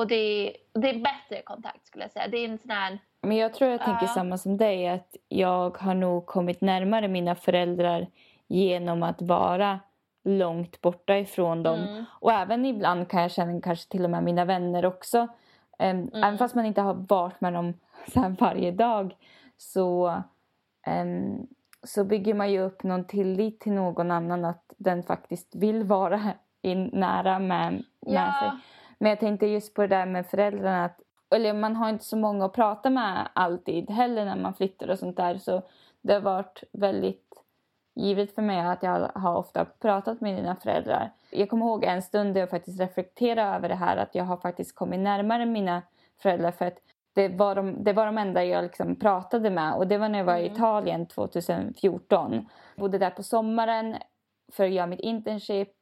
Och 0.00 0.06
det, 0.06 0.52
det 0.72 0.90
är 0.90 0.94
bättre 0.98 1.42
kontakt 1.44 1.86
skulle 1.86 2.04
jag 2.04 2.12
säga. 2.12 2.28
Det 2.28 2.36
är 2.36 2.48
en 2.48 2.58
sån 2.58 2.70
här... 2.70 2.98
Men 3.22 3.36
jag 3.36 3.54
tror 3.54 3.70
jag 3.70 3.80
tänker 3.80 4.06
Ja. 4.06 4.12
samma 4.12 4.38
som 4.38 4.56
dig, 4.56 4.88
att 4.88 5.16
jag 5.28 5.76
har 5.78 5.94
nog 5.94 6.26
kommit 6.26 6.60
närmare 6.60 7.08
mina 7.08 7.34
föräldrar 7.34 8.06
genom 8.48 9.02
att 9.02 9.22
vara 9.22 9.80
långt 10.24 10.80
borta 10.80 11.18
ifrån 11.18 11.62
dem. 11.62 11.78
Mm. 11.78 12.04
Och 12.20 12.32
även 12.32 12.66
ibland 12.66 13.08
kan 13.08 13.22
jag 13.22 13.30
känna 13.30 13.60
kanske 13.60 13.90
till 13.90 14.04
och 14.04 14.10
med 14.10 14.24
mina 14.24 14.44
vänner 14.44 14.86
också. 14.86 15.18
Um, 15.78 16.10
Även 16.14 16.38
fast 16.38 16.54
man 16.54 16.66
inte 16.66 16.80
har 16.80 16.94
varit 16.94 17.40
med 17.40 17.52
dem 17.52 17.74
så 18.12 18.34
varje 18.40 18.70
dag 18.70 19.16
så, 19.56 20.22
um, 21.02 21.46
så 21.82 22.04
bygger 22.04 22.34
man 22.34 22.52
ju 22.52 22.60
upp 22.60 22.82
någon 22.82 23.04
tillit 23.04 23.60
till 23.60 23.72
någon 23.72 24.10
annan 24.10 24.44
att 24.44 24.72
den 24.76 25.02
faktiskt 25.02 25.54
vill 25.54 25.84
vara 25.84 26.20
in, 26.62 26.90
nära 26.92 27.38
med, 27.38 27.72
med 27.72 27.84
Ja. 28.00 28.34
sig. 28.40 28.50
Men 29.00 29.10
jag 29.10 29.20
tänkte 29.20 29.46
just 29.46 29.74
på 29.74 29.82
det 29.82 29.88
där 29.88 30.06
med 30.06 30.26
föräldrarna. 30.26 30.84
Att, 30.84 31.00
eller 31.34 31.52
man 31.52 31.76
har 31.76 31.88
inte 31.88 32.04
så 32.04 32.16
många 32.16 32.44
att 32.44 32.52
prata 32.52 32.90
med 32.90 33.28
alltid 33.32 33.90
heller 33.90 34.24
när 34.24 34.36
man 34.36 34.54
flyttar 34.54 34.88
och 34.88 34.98
sånt 34.98 35.16
där. 35.16 35.38
Så 35.38 35.62
det 36.02 36.12
har 36.12 36.20
varit 36.20 36.64
väldigt 36.72 37.30
givet 37.94 38.34
för 38.34 38.42
mig 38.42 38.60
att 38.60 38.82
jag 38.82 39.10
har 39.14 39.36
ofta 39.36 39.64
pratat 39.64 40.20
med 40.20 40.34
mina 40.34 40.56
föräldrar. 40.56 41.12
Jag 41.30 41.50
kommer 41.50 41.66
ihåg 41.66 41.84
en 41.84 42.02
stund 42.02 42.34
där 42.34 42.40
jag 42.40 42.50
faktiskt 42.50 42.80
reflekterade 42.80 43.56
över 43.56 43.68
det 43.68 43.74
här 43.74 43.96
att 43.96 44.14
jag 44.14 44.24
har 44.24 44.36
faktiskt 44.36 44.74
kommit 44.74 45.00
närmare 45.00 45.46
mina 45.46 45.82
föräldrar 46.22 46.50
för 46.50 46.66
att 46.66 46.78
det 47.12 47.28
var 47.28 47.54
de, 47.54 47.84
det 47.84 47.92
var 47.92 48.06
de 48.06 48.18
enda 48.18 48.44
jag 48.44 48.62
liksom 48.62 48.96
pratade 48.96 49.50
med 49.50 49.74
och 49.74 49.86
det 49.86 49.98
var 49.98 50.08
när 50.08 50.18
jag 50.18 50.26
var 50.26 50.36
i 50.36 50.46
Mm. 50.46 50.52
Italien 50.52 51.06
2014. 51.06 52.32
Jag 52.32 52.44
bodde 52.76 52.98
där 52.98 53.10
på 53.10 53.22
sommaren 53.22 53.96
för 54.52 54.64
att 54.64 54.70
göra 54.70 54.86
mitt 54.86 55.00
internship 55.00 55.79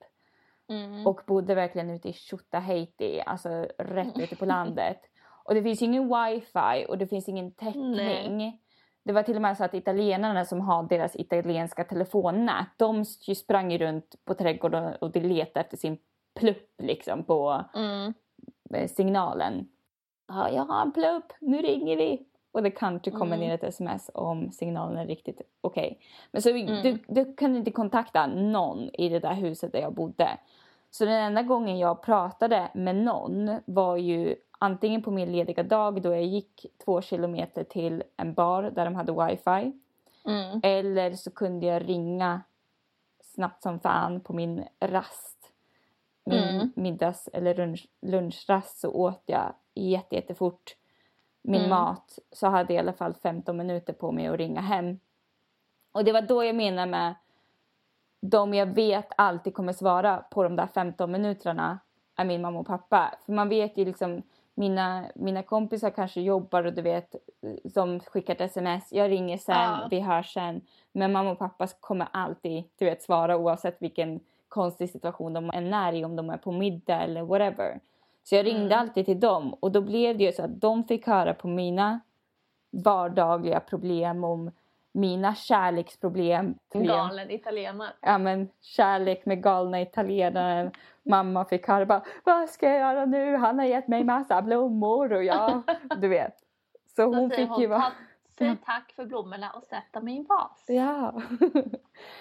Mm. 0.69 1.07
och 1.07 1.21
bodde 1.27 1.55
verkligen 1.55 1.91
ute 1.91 2.09
i 2.09 2.13
Tjutaheiti, 2.13 3.23
alltså 3.27 3.49
rätt 3.79 4.19
ute 4.19 4.37
på 4.37 4.47
landet. 4.47 5.01
Och 5.45 5.55
det 5.55 5.63
finns 5.63 5.83
ju 5.83 5.87
ingen 5.87 6.09
wifi 6.09 6.87
och 6.89 6.99
det 6.99 7.07
finns 7.07 7.29
ingen 7.29 7.53
täckning. 7.53 8.61
Det 9.05 9.13
var 9.13 9.23
till 9.23 9.37
och 9.37 9.43
med 9.43 9.57
så 9.57 9.65
att 9.65 9.75
italienarna 9.75 10.45
som 10.45 10.61
har 10.61 10.83
deras 10.83 11.17
italienska 11.17 11.85
telefonnät, 11.85 12.67
de 12.77 13.05
sprang 13.05 13.73
ju 13.73 13.79
runt 13.79 14.15
på 14.25 14.35
trädgården 14.35 14.95
och 15.01 15.11
de 15.13 15.21
letade 15.21 15.61
efter 15.61 15.77
sin 15.77 15.99
plupp 16.41 16.71
liksom 16.83 17.25
på 17.25 17.65
Mm. 17.75 18.15
eh, 18.75 18.89
signalen. 18.89 19.69
Ja, 20.29 20.51
jag 20.51 20.65
har 20.65 20.83
en 20.83 20.93
plupp, 20.93 21.33
nu 21.41 21.63
ringer 21.63 21.97
vi. 21.97 22.27
Och 22.59 22.65
det 22.65 22.71
kanske 22.71 23.11
kommer 23.11 23.37
Mm. 23.37 23.49
ner 23.49 23.55
ett 23.55 23.63
sms 23.65 24.11
om 24.15 24.53
signalen 24.53 24.99
är 24.99 25.07
riktigt 25.07 25.41
okej. 25.61 25.99
Men 26.31 26.43
så 26.43 26.51
Mm. 26.51 26.83
du, 26.83 26.99
du 27.09 27.35
kunde 27.35 27.59
inte 27.59 27.71
kontakta 27.71 28.27
någon 28.27 28.91
i 28.93 29.09
det 29.09 29.19
där 29.19 29.35
huset 29.35 29.73
där 29.73 29.81
jag 29.81 29.93
bodde. 29.95 30.29
Så 30.91 31.05
den 31.05 31.15
enda 31.23 31.43
gången 31.43 31.79
jag 31.79 32.03
pratade 32.03 32.71
med 32.75 32.97
någon 32.97 33.61
var 33.65 33.97
ju 33.97 34.37
antingen 34.59 35.03
på 35.03 35.11
min 35.11 35.33
lediga 35.33 35.63
dag 35.63 36.03
då 36.03 36.09
jag 36.15 36.25
gick 36.25 36.67
två 36.85 37.01
kilometer 37.01 37.65
till 37.65 38.03
en 38.17 38.35
bar 38.35 38.63
där 38.63 38.85
de 38.85 38.95
hade 38.95 39.13
wifi. 39.13 39.73
Mm. 40.27 40.61
Eller 40.63 41.13
så 41.13 41.31
kunde 41.31 41.67
jag 41.67 41.89
ringa 41.89 42.41
snabbt 43.23 43.63
som 43.63 43.81
fan 43.81 44.21
på 44.21 44.33
min 44.33 44.65
rast. 44.81 45.53
Min 46.25 46.39
Mm. 46.49 46.73
middags 46.77 47.29
eller 47.33 47.55
lunch, 47.55 47.87
lunchrast 48.03 48.79
så 48.81 48.91
åt 48.93 49.23
jag 49.27 49.55
jätte, 49.75 50.15
jättefort 50.15 50.77
min 51.49 51.61
Mm. 51.61 51.71
mat. 51.71 52.19
Så 52.33 52.47
hade 52.47 52.73
jag 52.75 52.85
i 52.85 52.85
alla 52.85 52.93
fall 52.93 53.15
15 53.15 53.57
minuter 53.57 53.93
på 53.93 54.13
mig 54.13 54.27
att 54.27 54.37
ringa 54.39 54.61
hem. 54.61 54.99
Och 55.93 56.05
det 56.05 56.13
var 56.13 56.23
då 56.23 56.45
jag 56.45 56.57
menar 56.57 56.87
med 56.87 57.15
de 58.21 58.55
jag 58.55 58.67
vet 58.67 59.09
alltid 59.17 59.55
kommer 59.55 59.73
svara 59.73 60.17
på 60.31 60.43
de 60.43 60.57
där 60.57 60.67
15 60.67 61.13
minuterna 61.13 61.79
är 62.17 62.25
min 62.25 62.43
mamma 62.43 62.59
och 62.59 62.67
pappa. 62.67 63.15
För 63.27 63.33
man 63.33 63.49
vet 63.49 63.77
ju 63.77 63.85
liksom 63.85 64.23
mina, 64.55 65.05
mina 65.15 65.43
kompisar 65.43 65.91
kanske 65.91 66.21
jobbar 66.21 66.65
och 66.65 66.73
du 66.73 66.83
vet 66.83 67.15
som 67.75 68.01
skickar 68.01 68.35
ett 68.35 68.41
sms. 68.41 68.93
Jag 68.93 69.11
ringer 69.11 69.37
sen, 69.39 69.55
Ja. 69.55 69.89
vi 69.91 70.01
hörs 70.01 70.33
sen. 70.35 70.61
Men 70.93 71.13
mamma 71.13 71.31
och 71.31 71.39
pappa 71.39 71.67
kommer 71.81 72.09
alltid 72.13 72.65
du 72.79 72.85
vet, 72.85 73.03
svara 73.03 73.37
oavsett 73.37 73.83
vilken 73.83 74.21
konstig 74.49 74.91
situation 74.91 75.33
de 75.33 75.51
än 75.55 75.75
är 75.75 75.93
i. 75.93 76.05
Om 76.05 76.17
de 76.17 76.31
är 76.31 76.37
på 76.37 76.53
middag 76.53 77.01
eller 77.01 77.23
whatever. 77.23 77.81
Så 78.29 78.35
jag 78.35 78.47
ringde 78.47 78.75
Mm. 78.75 78.79
alltid 78.79 79.07
till 79.07 79.21
dem 79.21 79.55
och 79.61 79.73
då 79.73 79.81
blev 79.81 80.19
det 80.19 80.25
ju 80.25 80.33
så 80.33 80.43
att 80.43 80.61
de 80.61 80.85
fick 80.85 81.07
höra 81.07 81.35
på 81.35 81.49
mina 81.49 82.01
vardagliga 82.71 83.61
problem 83.61 84.25
om 84.25 84.51
mina 84.93 85.35
kärleksproblem. 85.35 86.55
Galen 86.73 87.31
italienare. 87.31 87.91
Ja 88.01 88.19
men 88.19 88.49
kärlek 88.61 89.27
med 89.27 89.43
galna 89.43 89.81
italienare. 89.81 90.71
Mamma 91.03 91.45
fick 91.45 91.69
höra 91.69 91.87
bara, 91.87 92.03
vad 92.25 92.49
ska 92.51 92.69
jag 92.69 92.79
göra 92.79 93.05
nu? 93.05 93.37
Han 93.37 93.59
har 93.59 93.67
gett 93.67 93.89
mig 93.89 94.05
massa 94.05 94.43
blommor 94.43 95.13
och 95.13 95.25
jag, 95.25 95.63
du 96.01 96.09
vet. 96.09 96.35
Så 96.97 97.03
hon 97.03 97.31
fick 97.31 97.49
hon, 97.49 97.61
ju 97.61 97.67
vara... 97.67 97.81
"Ta- 97.81 97.93
säg 98.39 98.57
tack 98.65 98.93
för 98.97 99.05
blommorna 99.05 99.51
och 99.51 99.65
sätt 99.65 99.85
dem 99.93 100.09
i 100.09 100.17
en 100.19 100.25
vas. 100.29 100.65
Ja. 100.69 101.23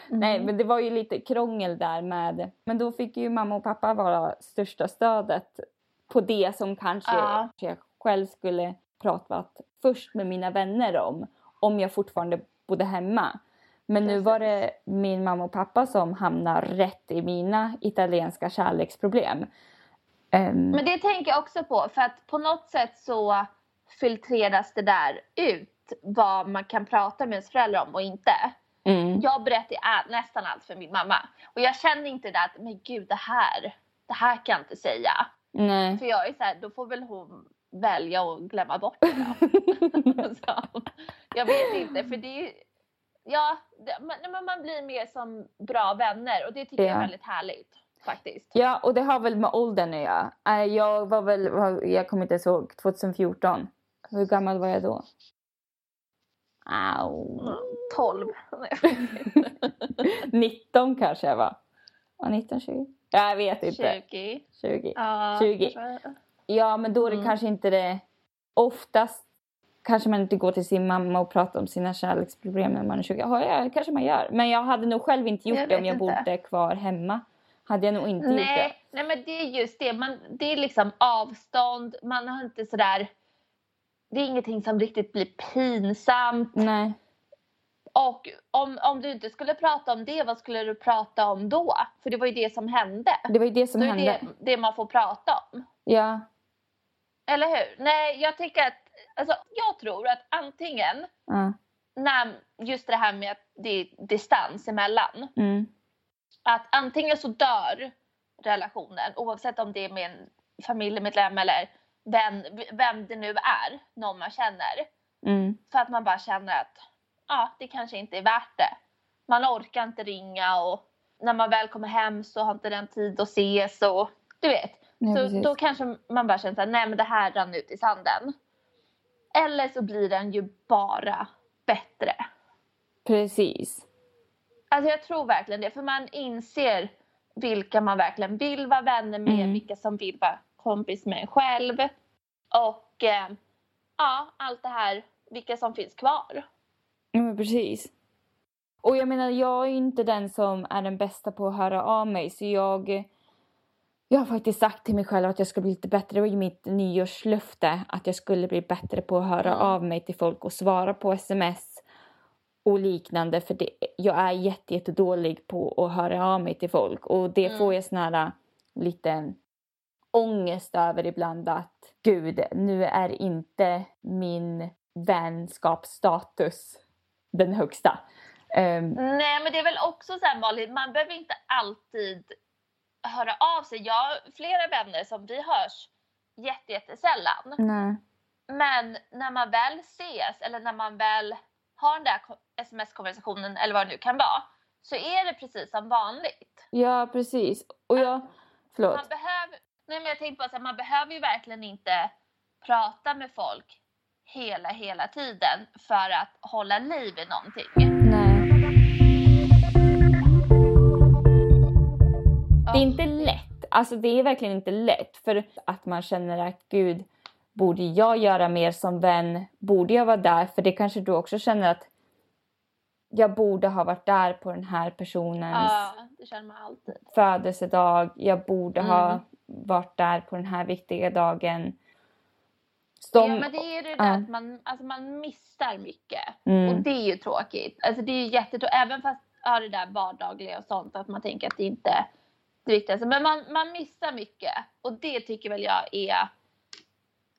Mm. 0.10 0.20
Nej 0.20 0.40
men 0.46 0.58
det 0.58 0.64
var 0.64 0.80
ju 0.80 0.90
lite 0.90 1.20
krångel 1.20 1.78
där 1.78 2.02
med, 2.02 2.52
men 2.66 2.78
då 2.78 2.92
fick 2.92 3.18
ju 3.18 3.30
mamma 3.30 3.56
och 3.56 3.64
pappa 3.64 3.94
vara 3.94 4.36
största 4.40 4.88
stödet 4.88 5.60
på 6.08 6.22
det 6.22 6.56
som 6.58 6.76
kanske 6.76 7.16
Ja. 7.16 7.50
jag 7.56 7.78
själv 8.00 8.26
skulle 8.26 8.74
pratat 9.02 9.62
först 9.82 10.16
med 10.16 10.28
mina 10.28 10.50
vänner 10.52 10.98
om, 11.00 11.28
om 11.60 11.80
jag 11.80 11.92
fortfarande 11.92 12.40
bodde 12.68 12.86
hemma. 12.86 13.40
Men 13.86 14.08
nu 14.08 14.20
var 14.20 14.40
det 14.40 14.72
min 14.86 15.24
mamma 15.24 15.44
och 15.44 15.52
pappa 15.52 15.86
som 15.86 16.14
hamnade 16.14 16.68
rätt 16.68 17.12
i 17.12 17.22
mina 17.22 17.78
italienska 17.82 18.50
kärleksproblem. 18.50 19.46
Ehm, 20.32 20.70
Men 20.72 20.86
det 20.86 20.98
tänker 20.98 21.32
jag 21.32 21.40
också 21.40 21.64
på 21.64 21.88
för 21.94 22.02
att 22.02 22.28
på 22.28 22.38
något 22.38 22.70
sätt 22.70 22.98
så 22.98 23.46
filtreras 24.00 24.74
det 24.74 24.82
där 24.82 25.22
ut 25.36 25.94
vad 26.04 26.48
man 26.48 26.64
kan 26.64 26.86
prata 26.86 27.26
med 27.26 27.34
ens 27.34 27.52
föräldrar 27.52 27.86
om 27.88 27.96
och 27.96 28.02
inte. 28.02 28.32
mm, 28.84 29.20
Jag 29.20 29.44
berättar 29.44 30.10
nästan 30.12 30.46
allt 30.46 30.64
för 30.64 30.76
min 30.76 30.92
mamma 30.92 31.16
och 31.56 31.62
jag 31.62 31.76
känner 31.76 32.06
inte 32.06 32.32
det 32.32 32.40
att 32.40 32.64
men 32.64 32.80
gud 32.84 33.08
det 33.08 33.16
här, 33.20 33.76
det 34.08 34.14
här 34.14 34.36
kan 34.36 34.54
jag 34.54 34.60
inte 34.62 34.76
säga. 34.76 35.12
Nej. 35.58 35.98
För 35.98 36.06
jag 36.06 36.28
är 36.28 36.34
så 36.34 36.44
här, 36.44 36.56
då 36.62 36.70
får 36.70 36.88
väl 36.88 37.04
hon 37.04 37.48
välja 37.72 38.24
och 38.24 38.50
glömma 38.50 38.78
bort 38.78 38.98
det 39.02 40.36
så, 40.46 40.82
jag 41.36 41.46
vet 41.46 41.74
inte 41.76 42.04
för 42.04 42.18
det 42.18 42.28
är 42.28 42.42
ju- 42.44 42.54
Ja, 43.30 43.58
det, 43.86 43.98
man, 44.32 44.46
man 44.46 44.62
blir 44.62 44.82
mer 44.86 45.06
som 45.06 45.48
bra 45.68 45.94
vänner 45.94 46.48
och 46.48 46.54
det 46.54 46.66
tycker 46.66 46.84
jag 46.84 46.92
Ja. 46.92 46.96
är 46.96 47.00
väldigt 47.02 47.24
härligt 47.24 47.76
faktiskt. 48.06 48.52
Ja, 48.54 48.80
och 48.84 48.94
det 48.94 49.02
har 49.02 49.20
väl 49.20 49.36
med 49.36 49.50
åldern 49.54 49.94
att 49.94 50.00
göra. 50.00 50.34
Eh, 50.50 50.64
Jag 50.64 51.06
var 51.10 51.22
väl, 51.22 51.44
jag 51.92 52.08
kommer 52.10 52.24
inte 52.24 52.34
ens 52.34 52.46
ihåg, 52.46 52.78
2014. 52.78 53.68
Hur 54.12 54.26
gammal 54.26 54.58
var 54.60 54.68
jag 54.68 54.84
då? 54.84 55.04
Au. 57.00 57.40
Mm, 57.42 57.54
12. 57.96 58.28
19 60.32 60.96
kanske 61.00 61.28
jag 61.28 61.36
var. 61.36 61.56
Var 62.18 62.30
19, 62.30 62.60
20? 62.60 62.86
Jag 63.10 63.36
vet 63.36 63.64
inte. 63.64 64.02
20. 64.12 64.40
20. 64.62 64.94
Ja, 64.96 65.38
20. 65.42 65.70
kanske. 65.70 66.14
Ja, 66.46 66.78
men 66.78 66.94
då 66.94 67.06
är 67.08 67.12
det 67.12 67.16
Mm. 67.18 67.28
kanske 67.28 67.48
inte 67.48 67.70
det... 67.70 68.00
Oftast 68.54 69.24
kanske 69.84 70.10
man 70.10 70.22
inte 70.22 70.36
går 70.36 70.52
till 70.52 70.66
sin 70.66 70.88
mamma 70.88 71.20
och 71.20 71.30
pratar 71.32 71.60
om 71.60 71.68
sina 71.68 71.94
kärleksproblem 71.94 72.72
när 72.72 72.84
man 72.84 73.00
är 73.00 73.04
20. 73.04 73.20
Ja, 73.20 73.46
ja, 73.46 73.70
kanske 73.74 73.92
man 73.92 74.04
gör. 74.04 74.30
Men 74.32 74.50
jag 74.50 74.64
hade 74.64 74.86
nog 74.88 75.02
själv 75.02 75.28
inte 75.28 75.50
gjort 75.50 75.60
Jag 75.60 75.70
det 75.70 75.78
om 75.78 75.86
jag 75.86 75.94
inte. 75.96 76.00
bodde 76.26 76.38
kvar 76.38 76.76
hemma. 76.76 77.20
Hade 77.64 77.88
jag 77.88 77.94
nog 77.94 78.08
inte 78.08 78.28
gjort 78.28 78.38
det. 78.38 78.44
Nej, 78.46 78.74
nej, 78.92 79.04
men 79.08 79.24
det 79.26 79.32
är 79.32 79.44
just 79.44 79.80
det. 79.80 79.94
Man, 79.94 80.18
det 80.30 80.52
är 80.52 80.58
liksom 80.58 80.92
avstånd. 80.98 81.96
Man 82.04 82.28
har 82.28 82.44
inte 82.44 82.66
sådär... 82.66 83.08
Det 84.12 84.20
är 84.22 84.26
ingenting 84.26 84.64
som 84.64 84.80
riktigt 84.80 85.14
blir 85.14 85.26
pinsamt. 85.54 86.56
Nej. 86.56 86.94
Och 87.98 88.30
om, 88.52 88.80
om 88.82 89.02
du 89.02 89.12
inte 89.12 89.30
skulle 89.30 89.56
prata 89.56 89.94
om 89.94 90.06
det, 90.06 90.24
vad 90.24 90.38
skulle 90.38 90.64
du 90.64 90.76
prata 90.76 91.28
om 91.28 91.50
då? 91.50 91.76
För 92.04 92.10
det 92.10 92.18
var 92.18 92.28
ju 92.28 92.34
det 92.34 92.54
som 92.54 92.68
hände. 92.68 93.12
Det 93.30 93.40
var 93.40 93.46
ju 93.46 93.52
det 93.52 93.68
som 93.68 93.82
Då 93.82 93.88
är 93.88 93.90
hände. 93.90 94.20
det 94.22 94.52
det 94.52 94.58
man 94.58 94.76
får 94.76 94.86
prata 94.86 95.44
om. 95.52 95.66
Ja. 95.84 96.20
Eller 97.32 97.48
hur? 97.48 97.84
Nej, 97.84 98.22
jag 98.22 98.38
tycker 98.38 98.62
att... 98.62 98.74
Alltså, 99.16 99.36
jag 99.56 99.80
tror 99.80 100.08
att 100.08 100.26
antingen 100.30 101.06
ja. 101.26 101.54
när 101.96 102.34
just 102.62 102.88
det 102.88 102.96
här 102.96 103.14
med 103.14 103.32
att 103.32 103.46
det 103.56 103.70
är 103.70 104.08
distans 104.08 104.68
emellan. 104.68 105.28
Mm. 105.36 105.68
Att 106.44 106.68
antingen 106.72 107.18
så 107.18 107.28
dör 107.28 107.92
relationen 108.44 109.14
oavsett 109.16 109.60
om 109.60 109.74
det 109.74 109.86
är 109.86 109.90
med 109.90 110.12
en 110.12 110.30
familjemedlem 110.64 111.38
eller 111.38 111.70
vän, 112.06 112.46
vem 112.72 113.08
det 113.08 113.16
nu 113.16 113.30
är, 113.30 113.80
någon 113.94 114.20
man 114.20 114.32
känner. 114.32 114.76
Mm. 115.26 115.58
För 115.72 115.80
att 115.80 115.90
man 115.90 116.04
bara 116.04 116.20
känner 116.20 116.62
att 116.62 116.78
ja, 117.28 117.52
det 117.60 117.68
kanske 117.68 117.98
inte 117.98 118.18
är 118.18 118.22
värt 118.22 118.58
det. 118.58 118.78
Man 119.28 119.46
orkar 119.46 119.84
inte 119.84 120.04
ringa 120.04 120.62
och 120.62 120.84
när 121.22 121.34
man 121.34 121.50
väl 121.50 121.68
kommer 121.68 121.88
hem 121.88 122.24
så 122.24 122.44
har 122.44 122.52
inte 122.52 122.70
den 122.70 122.88
tid 122.88 123.20
att 123.22 123.28
ses 123.30 123.82
och 123.82 124.10
du 124.40 124.48
vet. 124.48 124.72
Nej, 124.98 125.16
så 125.16 125.22
precis. 125.24 125.44
då 125.44 125.56
kanske 125.56 125.96
man 126.10 126.28
bara 126.28 126.38
känner 126.38 126.64
att 126.64 126.70
nej 126.70 126.88
men 126.88 126.98
det 126.98 127.04
här 127.04 127.32
rann 127.32 127.56
ut 127.56 127.72
i 127.72 127.78
sanden. 127.78 128.34
Eller 129.34 129.68
så 129.70 129.82
blir 129.82 130.10
den 130.10 130.32
ju 130.32 130.42
bara 130.68 131.28
bättre. 131.66 132.16
Precis. 133.08 133.86
Alltså 134.70 134.90
jag 134.92 135.04
tror 135.04 135.26
verkligen 135.26 135.62
det, 135.62 135.72
för 135.72 135.82
man 135.82 136.08
inser 136.12 136.90
vilka 137.36 137.82
man 137.82 137.98
verkligen 137.98 138.38
vill 138.38 138.68
vara 138.68 138.82
vänner 138.82 139.20
med, 139.20 139.34
Mm. 139.34 139.54
vilka 139.54 139.76
som 139.76 139.98
vill 139.98 140.18
vara 140.22 140.40
kompis 140.56 141.06
med 141.06 141.22
en 141.22 141.28
själv. 141.28 141.78
Och 142.56 143.04
eh, 143.04 143.28
ja, 143.98 144.28
allt 144.38 144.62
det 144.64 144.70
här, 144.70 145.04
vilka 145.32 145.58
som 145.58 145.74
finns 145.74 145.94
kvar. 145.96 146.44
Ja, 147.18 147.24
men 147.24 147.38
precis. 147.38 147.88
Och 148.82 148.98
jag 148.98 149.08
menar, 149.08 149.30
jag 149.30 149.64
är 149.66 149.72
inte 149.72 150.04
den 150.04 150.30
som 150.30 150.66
är 150.70 150.82
den 150.82 150.98
bästa 150.98 151.32
på 151.32 151.48
att 151.48 151.56
höra 151.58 151.84
av 151.84 152.08
mig. 152.08 152.30
Så 152.30 152.46
jag, 152.46 153.04
jag 154.08 154.20
har 154.20 154.26
faktiskt 154.26 154.60
sagt 154.60 154.86
till 154.86 154.96
mig 154.96 155.06
själv 155.06 155.30
att 155.30 155.40
jag 155.40 155.48
ska 155.48 155.62
bli 155.62 155.70
lite 155.70 155.88
bättre. 155.88 156.16
Det 156.16 156.30
var 156.30 156.38
mitt 156.38 156.66
nyårslöfte. 156.66 157.82
Att 157.88 158.08
jag 158.08 158.16
skulle 158.16 158.48
bli 158.48 158.62
bättre 158.62 159.02
på 159.02 159.18
att 159.18 159.30
höra 159.30 159.58
av 159.58 159.84
mig 159.84 160.06
till 160.06 160.16
folk 160.16 160.46
och 160.46 160.54
svara 160.54 160.94
på 160.94 161.12
sms 161.14 161.84
och 162.64 162.80
liknande. 162.80 163.42
För 163.42 163.54
det, 163.54 163.70
jag 163.98 164.16
är 164.18 164.32
jätte, 164.32 164.74
jätte 164.74 164.92
dålig 164.92 165.48
på 165.48 165.86
att 165.86 165.92
höra 165.92 166.26
av 166.26 166.42
mig 166.42 166.54
till 166.54 166.70
folk. 166.70 167.06
Och 167.08 167.30
det 167.30 167.46
Mm. 167.46 167.58
får 167.58 167.74
jag 167.74 167.84
sån 167.84 167.98
här 167.98 168.32
lite 168.76 169.34
ångest 170.12 170.76
över 170.76 171.06
ibland 171.06 171.50
att 171.50 171.94
gud, 172.04 172.40
nu 172.52 172.84
är 172.84 173.22
inte 173.22 173.84
min 174.02 174.70
vänskapsstatus 174.94 176.78
den 177.32 177.54
högsta. 177.54 178.00
Ehm, 178.56 178.90
Nej, 178.94 179.44
men 179.44 179.52
det 179.52 179.60
är 179.60 179.64
väl 179.64 179.78
också 179.84 180.20
så 180.20 180.26
här 180.26 180.40
Malin, 180.40 180.74
man 180.74 180.94
behöver 180.94 181.14
inte 181.14 181.34
alltid 181.48 182.32
höra 183.08 183.36
av 183.58 183.64
sig. 183.64 183.82
Jag 183.82 183.94
har 183.94 184.32
flera 184.36 184.68
vänner 184.68 185.04
som 185.04 185.26
vi 185.26 185.36
hörs 185.36 185.90
jätte, 186.38 186.72
jättesällan. 186.72 187.54
nej. 187.58 187.96
Men 188.52 188.98
när 189.12 189.32
man 189.32 189.52
väl 189.52 189.80
ses 189.80 190.42
eller 190.42 190.60
när 190.60 190.74
man 190.74 190.98
väl 190.98 191.36
har 191.76 191.96
den 191.96 192.04
där 192.04 192.18
ko- 192.18 192.38
sms-konversationen 192.62 193.58
eller 193.58 193.74
vad 193.74 193.88
det 193.88 193.92
nu 193.92 193.98
kan 193.98 194.18
vara 194.18 194.44
så 194.82 194.96
är 194.96 195.26
det 195.26 195.34
precis 195.34 195.72
som 195.72 195.90
vanligt. 195.90 196.68
Ja, 196.70 197.08
precis. 197.12 197.64
Och 197.88 198.00
jag... 198.00 198.28
Förlåt. 198.76 198.96
Man 198.96 199.08
behöver, 199.10 199.60
nej 199.88 200.00
men 200.00 200.06
jag 200.06 200.20
tänkte 200.20 200.38
bara 200.40 200.50
så 200.50 200.56
här, 200.56 200.64
man 200.64 200.76
behöver 200.76 201.14
ju 201.14 201.20
verkligen 201.20 201.64
inte 201.64 202.10
prata 202.66 203.14
med 203.14 203.32
folk 203.36 203.82
hela, 204.28 204.70
hela 204.70 205.08
tiden 205.08 205.60
för 205.88 205.94
att 206.22 206.52
hålla 206.52 206.80
liv 206.80 207.14
i 207.18 207.26
någonting. 207.30 208.10
Nej. 208.10 208.48
Det 212.74 212.80
är 212.80 212.82
inte 212.82 213.06
lätt. 213.06 213.66
Alltså 213.72 213.96
det 213.96 214.08
är 214.20 214.24
verkligen 214.24 214.56
inte 214.56 214.72
lätt. 214.72 215.18
För 215.18 215.44
att 215.66 215.86
man 215.86 216.02
känner 216.02 216.48
att 216.48 216.60
gud, 216.70 217.04
borde 217.54 217.84
jag 217.84 218.18
göra 218.18 218.50
mer 218.50 218.72
som 218.72 219.00
vän? 219.00 219.46
Borde 219.60 219.94
jag 219.94 220.06
vara 220.06 220.18
där? 220.18 220.46
För 220.46 220.62
det 220.62 220.72
kanske 220.72 221.02
du 221.02 221.12
också 221.12 221.40
känner 221.40 221.72
att 221.72 221.88
jag 223.10 223.36
borde 223.36 223.68
ha 223.68 223.84
varit 223.84 224.06
där 224.06 224.34
på 224.34 224.52
den 224.52 224.64
här 224.64 224.90
personens 224.90 225.72
Ja, 225.72 225.92
det 226.20 226.26
känner 226.26 226.48
man 226.48 226.58
alltid. 226.58 226.96
födelsedag. 227.16 228.10
Jag 228.16 228.46
borde 228.46 228.82
ha 228.82 229.10
Mm. 229.10 229.20
varit 229.68 229.98
där 229.98 230.22
på 230.22 230.36
den 230.36 230.46
här 230.46 230.66
viktiga 230.66 231.10
dagen. 231.10 231.74
Som, 233.12 233.32
ja, 233.32 233.38
men 233.40 233.52
det 233.52 233.58
är 233.78 233.84
det 233.84 233.96
där 233.96 234.06
ja. 234.06 234.14
att 234.14 234.30
man, 234.30 234.60
alltså 234.64 234.86
man 234.86 235.20
missar 235.20 235.78
mycket. 235.78 236.24
mm, 236.46 236.70
Och 236.70 236.82
det 236.82 236.90
är 236.90 237.02
ju 237.06 237.18
tråkigt. 237.18 237.80
Alltså 237.84 238.02
det 238.02 238.12
är 238.12 238.26
ju 238.26 238.32
jättetråkigt. 238.32 238.76
Även 238.76 239.02
fast 239.02 239.22
ja, 239.44 239.60
det 239.60 239.70
där 239.70 239.86
vardagliga 239.88 240.58
och 240.58 240.66
sånt. 240.66 240.96
Att 240.96 241.08
man 241.08 241.22
tänker 241.22 241.48
att 241.48 241.58
det 241.58 241.64
inte 241.64 241.90
är 241.90 242.06
det 242.66 242.72
viktigaste. 242.72 243.06
Men 243.06 243.24
man, 243.24 243.44
man 243.54 243.72
missar 243.72 244.12
mycket. 244.12 244.54
Och 244.82 244.94
det 244.94 245.20
tycker 245.20 245.50
väl 245.50 245.64
jag 245.64 245.84
är 245.92 246.30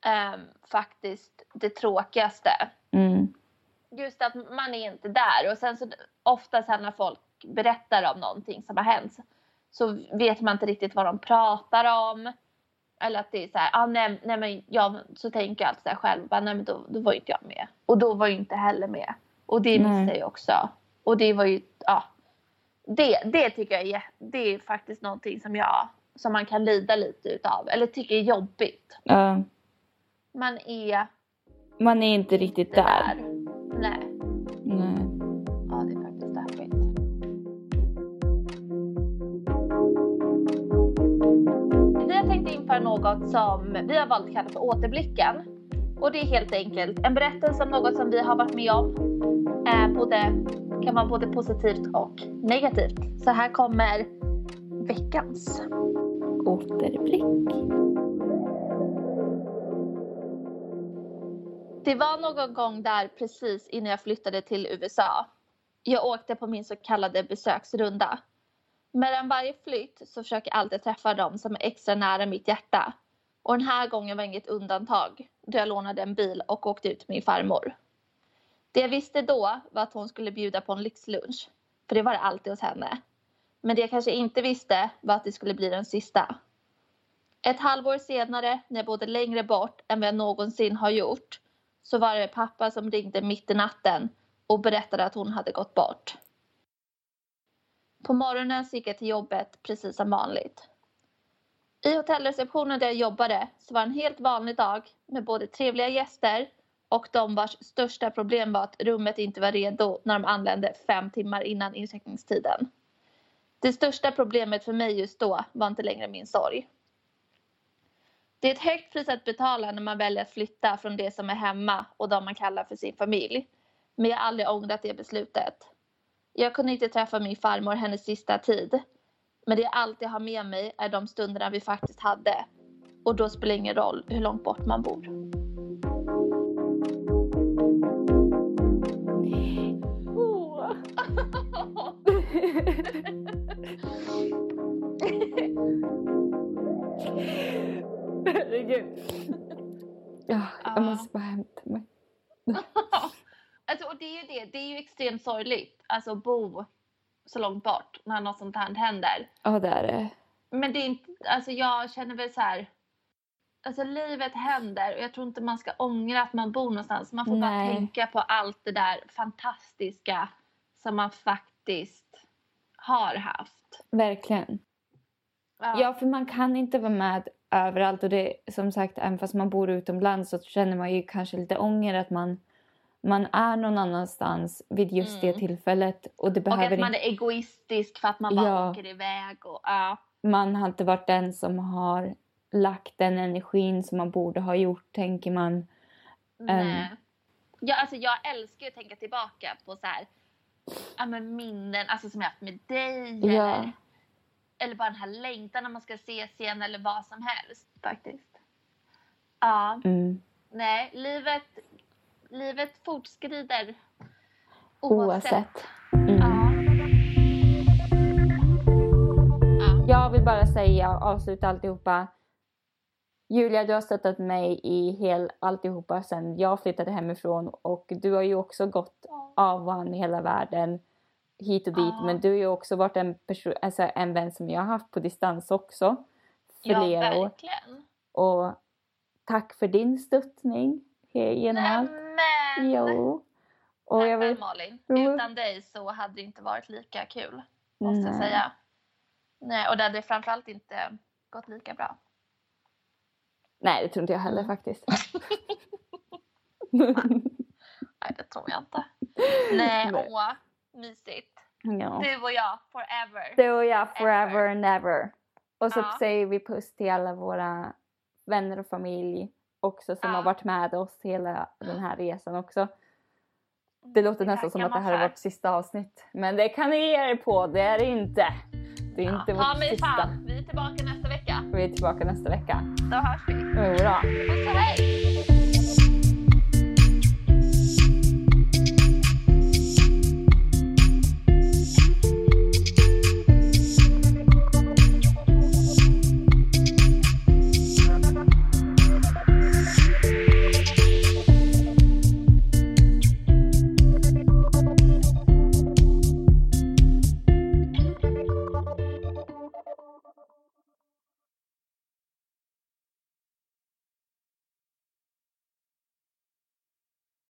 ehm, 0.05 0.39
faktiskt 0.71 1.43
det 1.53 1.69
tråkigaste. 1.69 2.49
mm, 2.91 3.33
Just 3.91 4.21
att 4.21 4.35
man 4.35 4.73
är 4.73 4.91
inte 4.91 5.07
där. 5.09 5.51
Och 5.51 5.57
sen 5.57 5.77
så 5.77 5.85
ofta 6.23 6.63
sen 6.63 6.81
när 6.81 6.91
folk 6.91 7.19
berättar 7.47 8.13
om 8.13 8.19
någonting 8.19 8.63
som 8.63 8.77
har 8.77 8.83
hänt. 8.83 9.17
Så 9.71 9.99
vet 10.13 10.41
man 10.41 10.53
inte 10.53 10.65
riktigt 10.65 10.95
vad 10.95 11.05
de 11.05 11.19
pratar 11.19 12.11
om. 12.11 12.31
Eller 12.99 13.19
att 13.19 13.31
det 13.31 13.43
är 13.43 13.47
så 13.47 13.57
här, 13.57 13.69
ah, 13.73 13.85
nej, 13.85 14.19
nej 14.23 14.37
men 14.37 14.63
jag, 14.67 14.95
så 15.15 15.31
tänker 15.31 15.63
jag 15.63 15.69
alltid 15.69 15.83
så 15.83 15.89
här 15.89 15.95
själv, 15.95 16.27
bara, 16.27 16.39
nej 16.41 16.55
men 16.55 16.65
då, 16.65 16.85
då 16.89 16.99
var 16.99 17.11
ju 17.11 17.19
inte 17.19 17.31
jag 17.31 17.47
med. 17.47 17.67
Och 17.85 17.97
då 17.97 18.13
var 18.13 18.27
ju 18.27 18.35
inte 18.35 18.55
heller 18.55 18.87
med. 18.87 19.13
Och 19.45 19.61
det 19.61 19.79
missar 19.79 20.15
jag 20.15 20.27
också. 20.27 20.69
Och 21.03 21.17
det 21.17 21.33
var 21.33 21.45
ju, 21.45 21.61
ja. 21.85 22.03
Det, 22.87 23.19
det 23.25 23.49
tycker 23.49 23.75
jag 23.75 23.87
är, 23.87 24.03
det 24.17 24.53
är 24.53 24.59
faktiskt 24.59 25.01
någonting 25.01 25.39
som 25.39 25.55
jag, 25.55 25.87
som 26.15 26.33
man 26.33 26.45
kan 26.45 26.65
lida 26.65 26.95
lite 26.95 27.29
utav. 27.29 27.69
Eller 27.69 27.87
tycker 27.87 28.15
är 28.15 28.21
jobbigt. 28.21 28.97
ja. 29.03 29.43
Man 30.33 30.57
är 30.65 31.07
man 31.79 32.03
är 32.03 32.15
inte 32.15 32.37
riktigt 32.37 32.73
där. 32.75 32.83
där. 32.83 33.15
Nej. 33.79 34.08
Tänkt 42.69 42.79
införa 42.79 42.79
något 42.79 43.29
som 43.29 43.87
vi 43.87 43.97
har 43.97 44.07
valt 44.07 44.27
att 44.27 44.33
kalla 44.33 44.49
för 44.49 44.59
återblicken. 44.59 45.35
Och 45.99 46.11
det 46.11 46.19
är 46.19 46.25
helt 46.25 46.53
enkelt 46.53 46.99
en 47.05 47.13
berättelse 47.13 47.63
om 47.63 47.69
något 47.69 47.97
som 47.97 48.09
vi 48.09 48.19
har 48.19 48.35
varit 48.35 48.55
med 48.55 48.71
om. 48.71 48.95
Eh, 49.67 49.87
både, 49.93 50.15
kan 50.83 50.95
vara 50.95 51.05
både 51.05 51.27
positivt 51.27 51.87
och 51.93 52.21
negativt. 52.43 53.23
Så 53.23 53.29
här 53.29 53.51
kommer 53.51 54.05
veckans. 54.87 55.61
Återblick. 56.45 57.23
Det 61.83 61.95
var 61.95 62.21
någon 62.21 62.53
gång 62.53 62.83
där 62.83 63.07
precis 63.17 63.67
innan 63.67 63.89
jag 63.89 64.01
flyttade 64.01 64.41
till 64.41 64.67
USA. 64.81 65.25
Jag 65.83 66.05
åkte 66.05 66.35
på 66.35 66.47
min 66.47 66.65
så 66.65 66.75
kallade 66.75 67.23
besöksrunda. 67.23 68.19
Mellan 68.91 69.29
varje 69.29 69.53
flytt 69.63 70.01
så 70.05 70.23
försöker 70.23 70.51
jag 70.51 70.59
alltid 70.59 70.83
träffa 70.83 71.13
dem 71.13 71.37
som 71.37 71.55
är 71.55 71.63
extra 71.63 71.95
nära 71.95 72.25
mitt 72.25 72.47
hjärta. 72.47 72.93
Och 73.43 73.57
den 73.57 73.67
här 73.67 73.87
gången 73.87 74.17
var 74.17 74.23
inget 74.23 74.47
undantag 74.47 75.27
då 75.47 75.57
jag 75.57 75.67
lånade 75.67 76.01
en 76.01 76.13
bil 76.13 76.43
och 76.47 76.67
åkte 76.67 76.89
ut 76.89 77.07
med 77.07 77.15
min 77.15 77.21
farmor. 77.21 77.75
Det 78.71 78.79
jag 78.79 78.89
visste 78.89 79.21
då 79.21 79.61
var 79.71 79.81
att 79.81 79.93
hon 79.93 80.09
skulle 80.09 80.31
bjuda 80.31 80.61
på 80.61 80.73
en 80.73 80.83
lyxlunch. 80.83 81.49
För 81.87 81.95
det 81.95 82.01
var 82.01 82.11
det 82.11 82.19
alltid 82.19 82.51
hos 82.51 82.59
henne. 82.59 83.01
Men 83.61 83.75
det 83.75 83.81
jag 83.81 83.89
kanske 83.89 84.11
inte 84.11 84.41
visste 84.41 84.89
var 85.01 85.15
att 85.15 85.23
det 85.23 85.31
skulle 85.31 85.53
bli 85.53 85.69
den 85.69 85.85
sista. 85.85 86.35
Ett 87.41 87.59
halvår 87.59 87.97
senare, 87.97 88.59
när 88.67 88.79
jag 88.79 88.85
bodde 88.85 89.05
längre 89.05 89.43
bort 89.43 89.81
än 89.87 89.99
vad 89.99 90.07
jag 90.07 90.15
någonsin 90.15 90.75
har 90.75 90.89
gjort, 90.89 91.39
så 91.83 91.97
var 91.97 92.15
det 92.15 92.27
pappa 92.27 92.71
som 92.71 92.91
ringde 92.91 93.21
mitt 93.21 93.51
i 93.51 93.53
natten 93.53 94.09
och 94.47 94.59
berättade 94.59 95.05
att 95.05 95.15
hon 95.15 95.27
hade 95.27 95.51
gått 95.51 95.73
bort. 95.73 96.17
På 98.09 98.13
morgonen 98.13 98.65
så 98.65 98.75
gick 98.75 98.87
jag 98.87 98.97
till 98.97 99.07
jobbet 99.07 99.59
precis 99.63 99.95
som 99.95 100.09
vanligt. 100.09 100.69
I 101.85 101.95
hotellreceptionen 101.95 102.79
där 102.79 102.87
jag 102.87 102.95
jobbade 102.95 103.47
så 103.59 103.73
var 103.73 103.81
det 103.81 103.87
en 103.87 103.93
helt 103.93 104.19
vanlig 104.19 104.55
dag 104.55 104.83
med 105.05 105.23
både 105.23 105.47
trevliga 105.47 105.87
gäster 105.87 106.49
och 106.89 107.07
de 107.11 107.35
vars 107.35 107.57
största 107.61 108.11
problem 108.11 108.53
var 108.53 108.63
att 108.63 108.81
rummet 108.81 109.17
inte 109.17 109.41
var 109.41 109.51
redo 109.51 109.99
när 110.03 110.13
de 110.13 110.25
anlände 110.25 110.73
fem 110.87 111.09
timmar 111.09 111.41
innan 111.41 111.75
incheckningstiden. 111.75 112.71
Det 113.59 113.73
största 113.73 114.11
problemet 114.11 114.63
för 114.63 114.73
mig 114.73 114.99
just 114.99 115.19
då 115.19 115.45
var 115.51 115.67
inte 115.67 115.83
längre 115.83 116.07
min 116.07 116.27
sorg. 116.27 116.67
Det 118.39 118.47
är 118.47 118.51
ett 118.51 118.59
högt 118.59 118.93
pris 118.93 119.09
att 119.09 119.23
betala 119.23 119.71
när 119.71 119.81
man 119.81 119.97
väljer 119.97 120.21
att 120.21 120.31
flytta 120.31 120.77
från 120.77 120.97
det 120.97 121.15
som 121.15 121.29
är 121.29 121.35
hemma 121.35 121.85
och 121.97 122.09
de 122.09 122.25
man 122.25 122.35
kallar 122.35 122.63
för 122.63 122.75
sin 122.75 122.95
familj. 122.95 123.47
Men 123.95 124.09
jag 124.09 124.17
har 124.17 124.23
aldrig 124.23 124.49
ångrat 124.49 124.81
det 124.81 124.93
beslutet. 124.93 125.69
Jag 126.39 126.53
kunde 126.53 126.71
inte 126.71 126.87
träffa 126.87 127.19
min 127.19 127.35
farmor 127.35 127.71
hennes 127.71 128.05
sista 128.05 128.37
tid. 128.37 128.79
Men 129.47 129.57
det 129.57 129.63
jag 129.63 129.71
alltid 129.73 130.07
har 130.07 130.19
med 130.19 130.45
mig 130.45 130.71
är 130.77 130.89
de 130.89 131.07
stunderna 131.07 131.49
vi 131.49 131.61
faktiskt 131.61 131.99
hade. 131.99 132.45
Och 133.05 133.15
då 133.15 133.29
spelar 133.29 133.53
det 133.53 133.57
ingen 133.59 133.75
roll 133.75 134.05
hur 134.07 134.21
långt 134.21 134.43
bort 134.43 134.65
man 134.65 134.81
bor. 134.81 135.05
Sorgligt. 155.39 155.81
Alltså 155.87 156.15
bo 156.15 156.65
så 157.25 157.39
långt 157.39 157.63
bort 157.63 157.99
när 158.05 158.21
något 158.21 158.37
sånt 158.37 158.55
här 158.55 158.75
händer. 158.75 159.29
Ja, 159.43 159.59
det 159.59 159.67
är 159.67 159.83
det. 159.83 160.09
Men 160.51 160.73
det 160.73 160.79
är 160.79 160.85
inte, 160.85 161.11
alltså 161.29 161.51
jag 161.51 161.91
känner 161.91 162.15
väl 162.15 162.33
så 162.33 162.41
här. 162.41 162.69
Alltså 163.67 163.83
livet 163.83 164.33
händer 164.33 164.95
och 164.95 165.03
jag 165.03 165.13
tror 165.13 165.27
inte 165.27 165.41
man 165.41 165.57
ska 165.57 165.71
ångra 165.77 166.21
att 166.21 166.33
man 166.33 166.51
bor 166.51 166.69
någonstans. 166.69 167.13
Man 167.13 167.25
får 167.25 167.41
bara 167.41 167.51
Nej. 167.51 167.75
tänka 167.75 168.07
på 168.07 168.19
allt 168.19 168.59
det 168.63 168.71
där 168.71 168.99
fantastiska 169.07 170.29
som 170.83 170.95
man 170.95 171.11
faktiskt 171.11 172.25
har 172.77 173.15
haft. 173.15 173.85
Verkligen. 173.91 174.59
Ja, 175.59 175.93
för 175.93 176.05
man 176.05 176.25
kan 176.25 176.55
inte 176.55 176.79
vara 176.79 176.93
med 176.93 177.27
överallt. 177.51 178.03
Och 178.03 178.09
det 178.09 178.35
som 178.51 178.71
sagt, 178.71 178.97
även 178.97 179.19
fast 179.19 179.33
man 179.33 179.49
bor 179.49 179.69
utomlands 179.69 180.29
så 180.29 180.39
känner 180.39 180.77
man 180.77 180.93
ju 180.93 181.03
kanske 181.03 181.37
lite 181.37 181.57
ånger 181.57 181.93
att 181.93 182.09
man 182.09 182.39
man 183.01 183.25
är 183.31 183.55
någon 183.57 183.77
annanstans 183.77 184.61
vid 184.69 184.91
just 184.91 185.21
det 185.21 185.27
Mm. 185.27 185.39
tillfället 185.39 186.07
och 186.15 186.31
det 186.31 186.39
Och 186.39 186.43
behöver 186.43 186.73
att 186.73 186.79
man 186.79 186.95
är 186.95 186.99
egoistisk 186.99 187.99
för 187.99 188.07
att 188.07 188.19
man 188.19 188.35
bara 188.35 188.45
Ja. 188.49 188.69
åker 188.71 188.85
iväg. 188.85 189.45
Och, 189.45 189.59
ja. 189.63 189.97
man 190.21 190.55
har 190.55 190.67
inte 190.67 190.83
varit 190.83 191.07
den 191.07 191.33
som 191.33 191.59
har 191.59 192.15
lagt 192.51 192.93
den 192.97 193.17
energin 193.17 193.83
som 193.83 193.97
man 193.97 194.11
borde 194.11 194.39
ha 194.39 194.55
gjort, 194.55 194.85
tänker 194.91 195.31
man. 195.31 195.67
Nej. 196.37 196.89
Ja, 197.59 197.75
alltså 197.75 197.95
jag 197.95 198.27
älskar 198.35 198.67
att 198.67 198.75
tänka 198.75 198.95
tillbaka 198.95 199.57
på 199.65 199.75
så 199.75 199.87
här, 199.87 200.07
ja, 200.97 201.05
men 201.05 201.35
minnen 201.35 201.85
alltså 201.89 202.09
som 202.09 202.21
jag 202.21 202.29
haft 202.29 202.41
med 202.41 202.59
dig. 202.67 203.19
Ja. 203.35 203.55
Eller, 203.55 203.71
eller 204.57 204.75
bara 204.75 204.89
den 204.89 204.99
här 204.99 205.07
längtan 205.21 205.63
när 205.63 205.69
man 205.69 205.81
ska 205.81 205.93
ses 205.93 206.39
igen 206.39 206.61
eller 206.61 206.79
vad 206.79 207.05
som 207.05 207.23
helst 207.27 207.67
faktiskt. 207.83 208.39
Ja, 209.39 209.81
Mm. 209.83 210.21
nej, 210.51 210.89
livet, 210.93 211.43
livet 212.29 212.77
fortskrider 212.85 213.75
oavsett. 214.79 215.31
Oavsett. 215.31 215.63
Mm. 215.93 216.17
Ja. 216.17 216.49
Ja. 219.59 219.85
Jag 219.87 220.09
vill 220.09 220.23
bara 220.23 220.45
säga, 220.45 220.89
avsluta 220.89 221.47
alltihopa. 221.47 222.07
Julia, 223.27 223.63
du 223.63 223.73
har 223.73 223.81
stöttat 223.81 224.17
mig 224.17 224.59
i 224.63 224.91
hel 224.91 225.31
alltihopa 225.39 226.03
sen 226.03 226.37
jag 226.37 226.63
flyttade 226.63 226.91
hemifrån 226.91 227.47
och 227.61 227.85
du 227.89 228.11
har 228.11 228.21
ju 228.21 228.35
också 228.35 228.67
gått 228.67 229.05
av 229.35 229.67
och 229.67 229.73
an 229.73 229.93
i 229.93 229.97
hela 229.97 230.21
världen 230.21 230.79
hit 231.39 231.67
och 231.67 231.73
dit. 231.73 231.93
Ja. 231.99 232.05
Men 232.05 232.19
du 232.19 232.29
har 232.29 232.35
ju 232.35 232.47
också 232.47 232.75
varit 232.75 232.97
en, 232.97 233.15
person, 233.15 233.53
alltså 233.61 233.89
en 233.95 234.13
vän 234.13 234.31
som 234.31 234.49
jag 234.49 234.61
har 234.61 234.67
haft 234.67 234.91
på 234.91 234.99
distans 234.99 235.51
också. 235.51 235.95
Ja, 236.61 236.81
flera 236.81 237.17
år. 237.17 237.23
verkligen. 237.23 237.83
Och 238.11 238.51
tack 239.25 239.53
för 239.53 239.67
din 239.67 239.99
stöttning 239.99 240.81
genom 241.11 241.65
allt. 241.65 242.08
Jo. 242.63 243.25
Och 243.85 243.99
Tack 244.01 244.09
jag 244.09 244.17
vill, 244.17 244.39
Malin. 244.39 244.79
Utan 244.87 245.35
dig 245.35 245.61
så 245.61 245.91
hade 245.91 246.13
det 246.13 246.21
inte 246.21 246.41
varit 246.41 246.69
lika 246.69 247.05
kul. 247.05 247.41
Måste 247.77 248.01
jag 248.01 248.11
Nej. 248.19 248.29
säga. 248.29 248.51
Nej, 249.41 249.69
och 249.69 249.77
det 249.77 249.83
hade 249.83 250.01
framförallt 250.01 250.47
inte 250.47 250.97
gått 251.29 251.47
lika 251.47 251.73
bra. 251.73 251.97
nej, 253.59 253.83
det 253.83 253.89
tror 253.93 254.01
inte 254.03 254.13
jag 254.13 254.19
heller 254.19 254.43
Mm. 254.43 254.47
faktiskt. 254.57 254.83
Nej, 256.71 258.13
det 258.17 258.23
tror 258.23 258.49
jag 258.49 258.59
inte. 258.59 258.85
Nej, 259.53 259.91
Nej. 259.91 260.07
åh. 260.09 260.31
Mysigt. 260.73 261.39
ja. 261.63 262.01
Du 262.03 262.21
och 262.21 262.31
jag, 262.31 262.59
forever. 262.71 263.33
Du 263.37 263.51
och 263.51 263.65
jag 263.65 263.97
forever 263.97 264.47
and 264.47 264.65
ever. 264.65 265.11
Och 265.57 265.71
så 265.71 265.79
Ja. 265.79 265.95
säger 265.99 266.25
vi 266.25 266.39
puss 266.45 266.75
till 266.75 266.89
alla 266.89 267.13
våra 267.13 267.73
vänner 268.25 268.59
och 268.59 268.67
familj 268.67 269.31
också 269.59 269.95
som 269.95 270.09
Ja. 270.09 270.15
har 270.15 270.23
varit 270.23 270.43
med 270.43 270.73
oss 270.73 270.99
hela 271.03 271.49
den 271.59 271.79
här 271.79 271.95
resan 271.97 272.35
också. 272.35 272.67
Det 273.85 274.01
låter 274.01 274.25
Det 274.25 274.31
nästan 274.31 274.51
som 274.51 274.61
att 274.63 274.73
det 274.73 274.79
här 274.79 274.93
är 274.93 275.09
vårt 275.09 275.17
sista 275.17 275.51
avsnitt. 275.51 276.03
Men 276.13 276.35
det 276.35 276.49
kan 276.49 276.69
ni 276.69 276.77
ge 276.77 276.95
er 277.11 277.15
på, 277.15 277.47
det 277.47 277.61
är 277.61 277.79
det 277.79 277.85
inte. 277.85 278.25
Det 278.95 279.05
är 279.05 279.11
Ja, 279.11 279.19
inte 279.19 279.33
vårt 279.33 279.59
mig 279.59 279.69
sista. 279.69 279.85
fan. 279.87 280.23
Vi 280.27 280.37
är 280.39 280.43
tillbaka 280.43 280.83
nästa 280.83 281.09
vecka. 281.09 281.41
Vi 281.53 281.63
är 281.63 281.69
tillbaka 281.69 282.05
nästa 282.05 282.29
vecka. 282.29 282.61
Då 282.91 282.97
hörs 282.97 283.21
vi. 283.27 283.33
Jodå. 283.33 283.95
Puss 284.01 284.47
och 284.47 284.53
hej! 284.53 284.98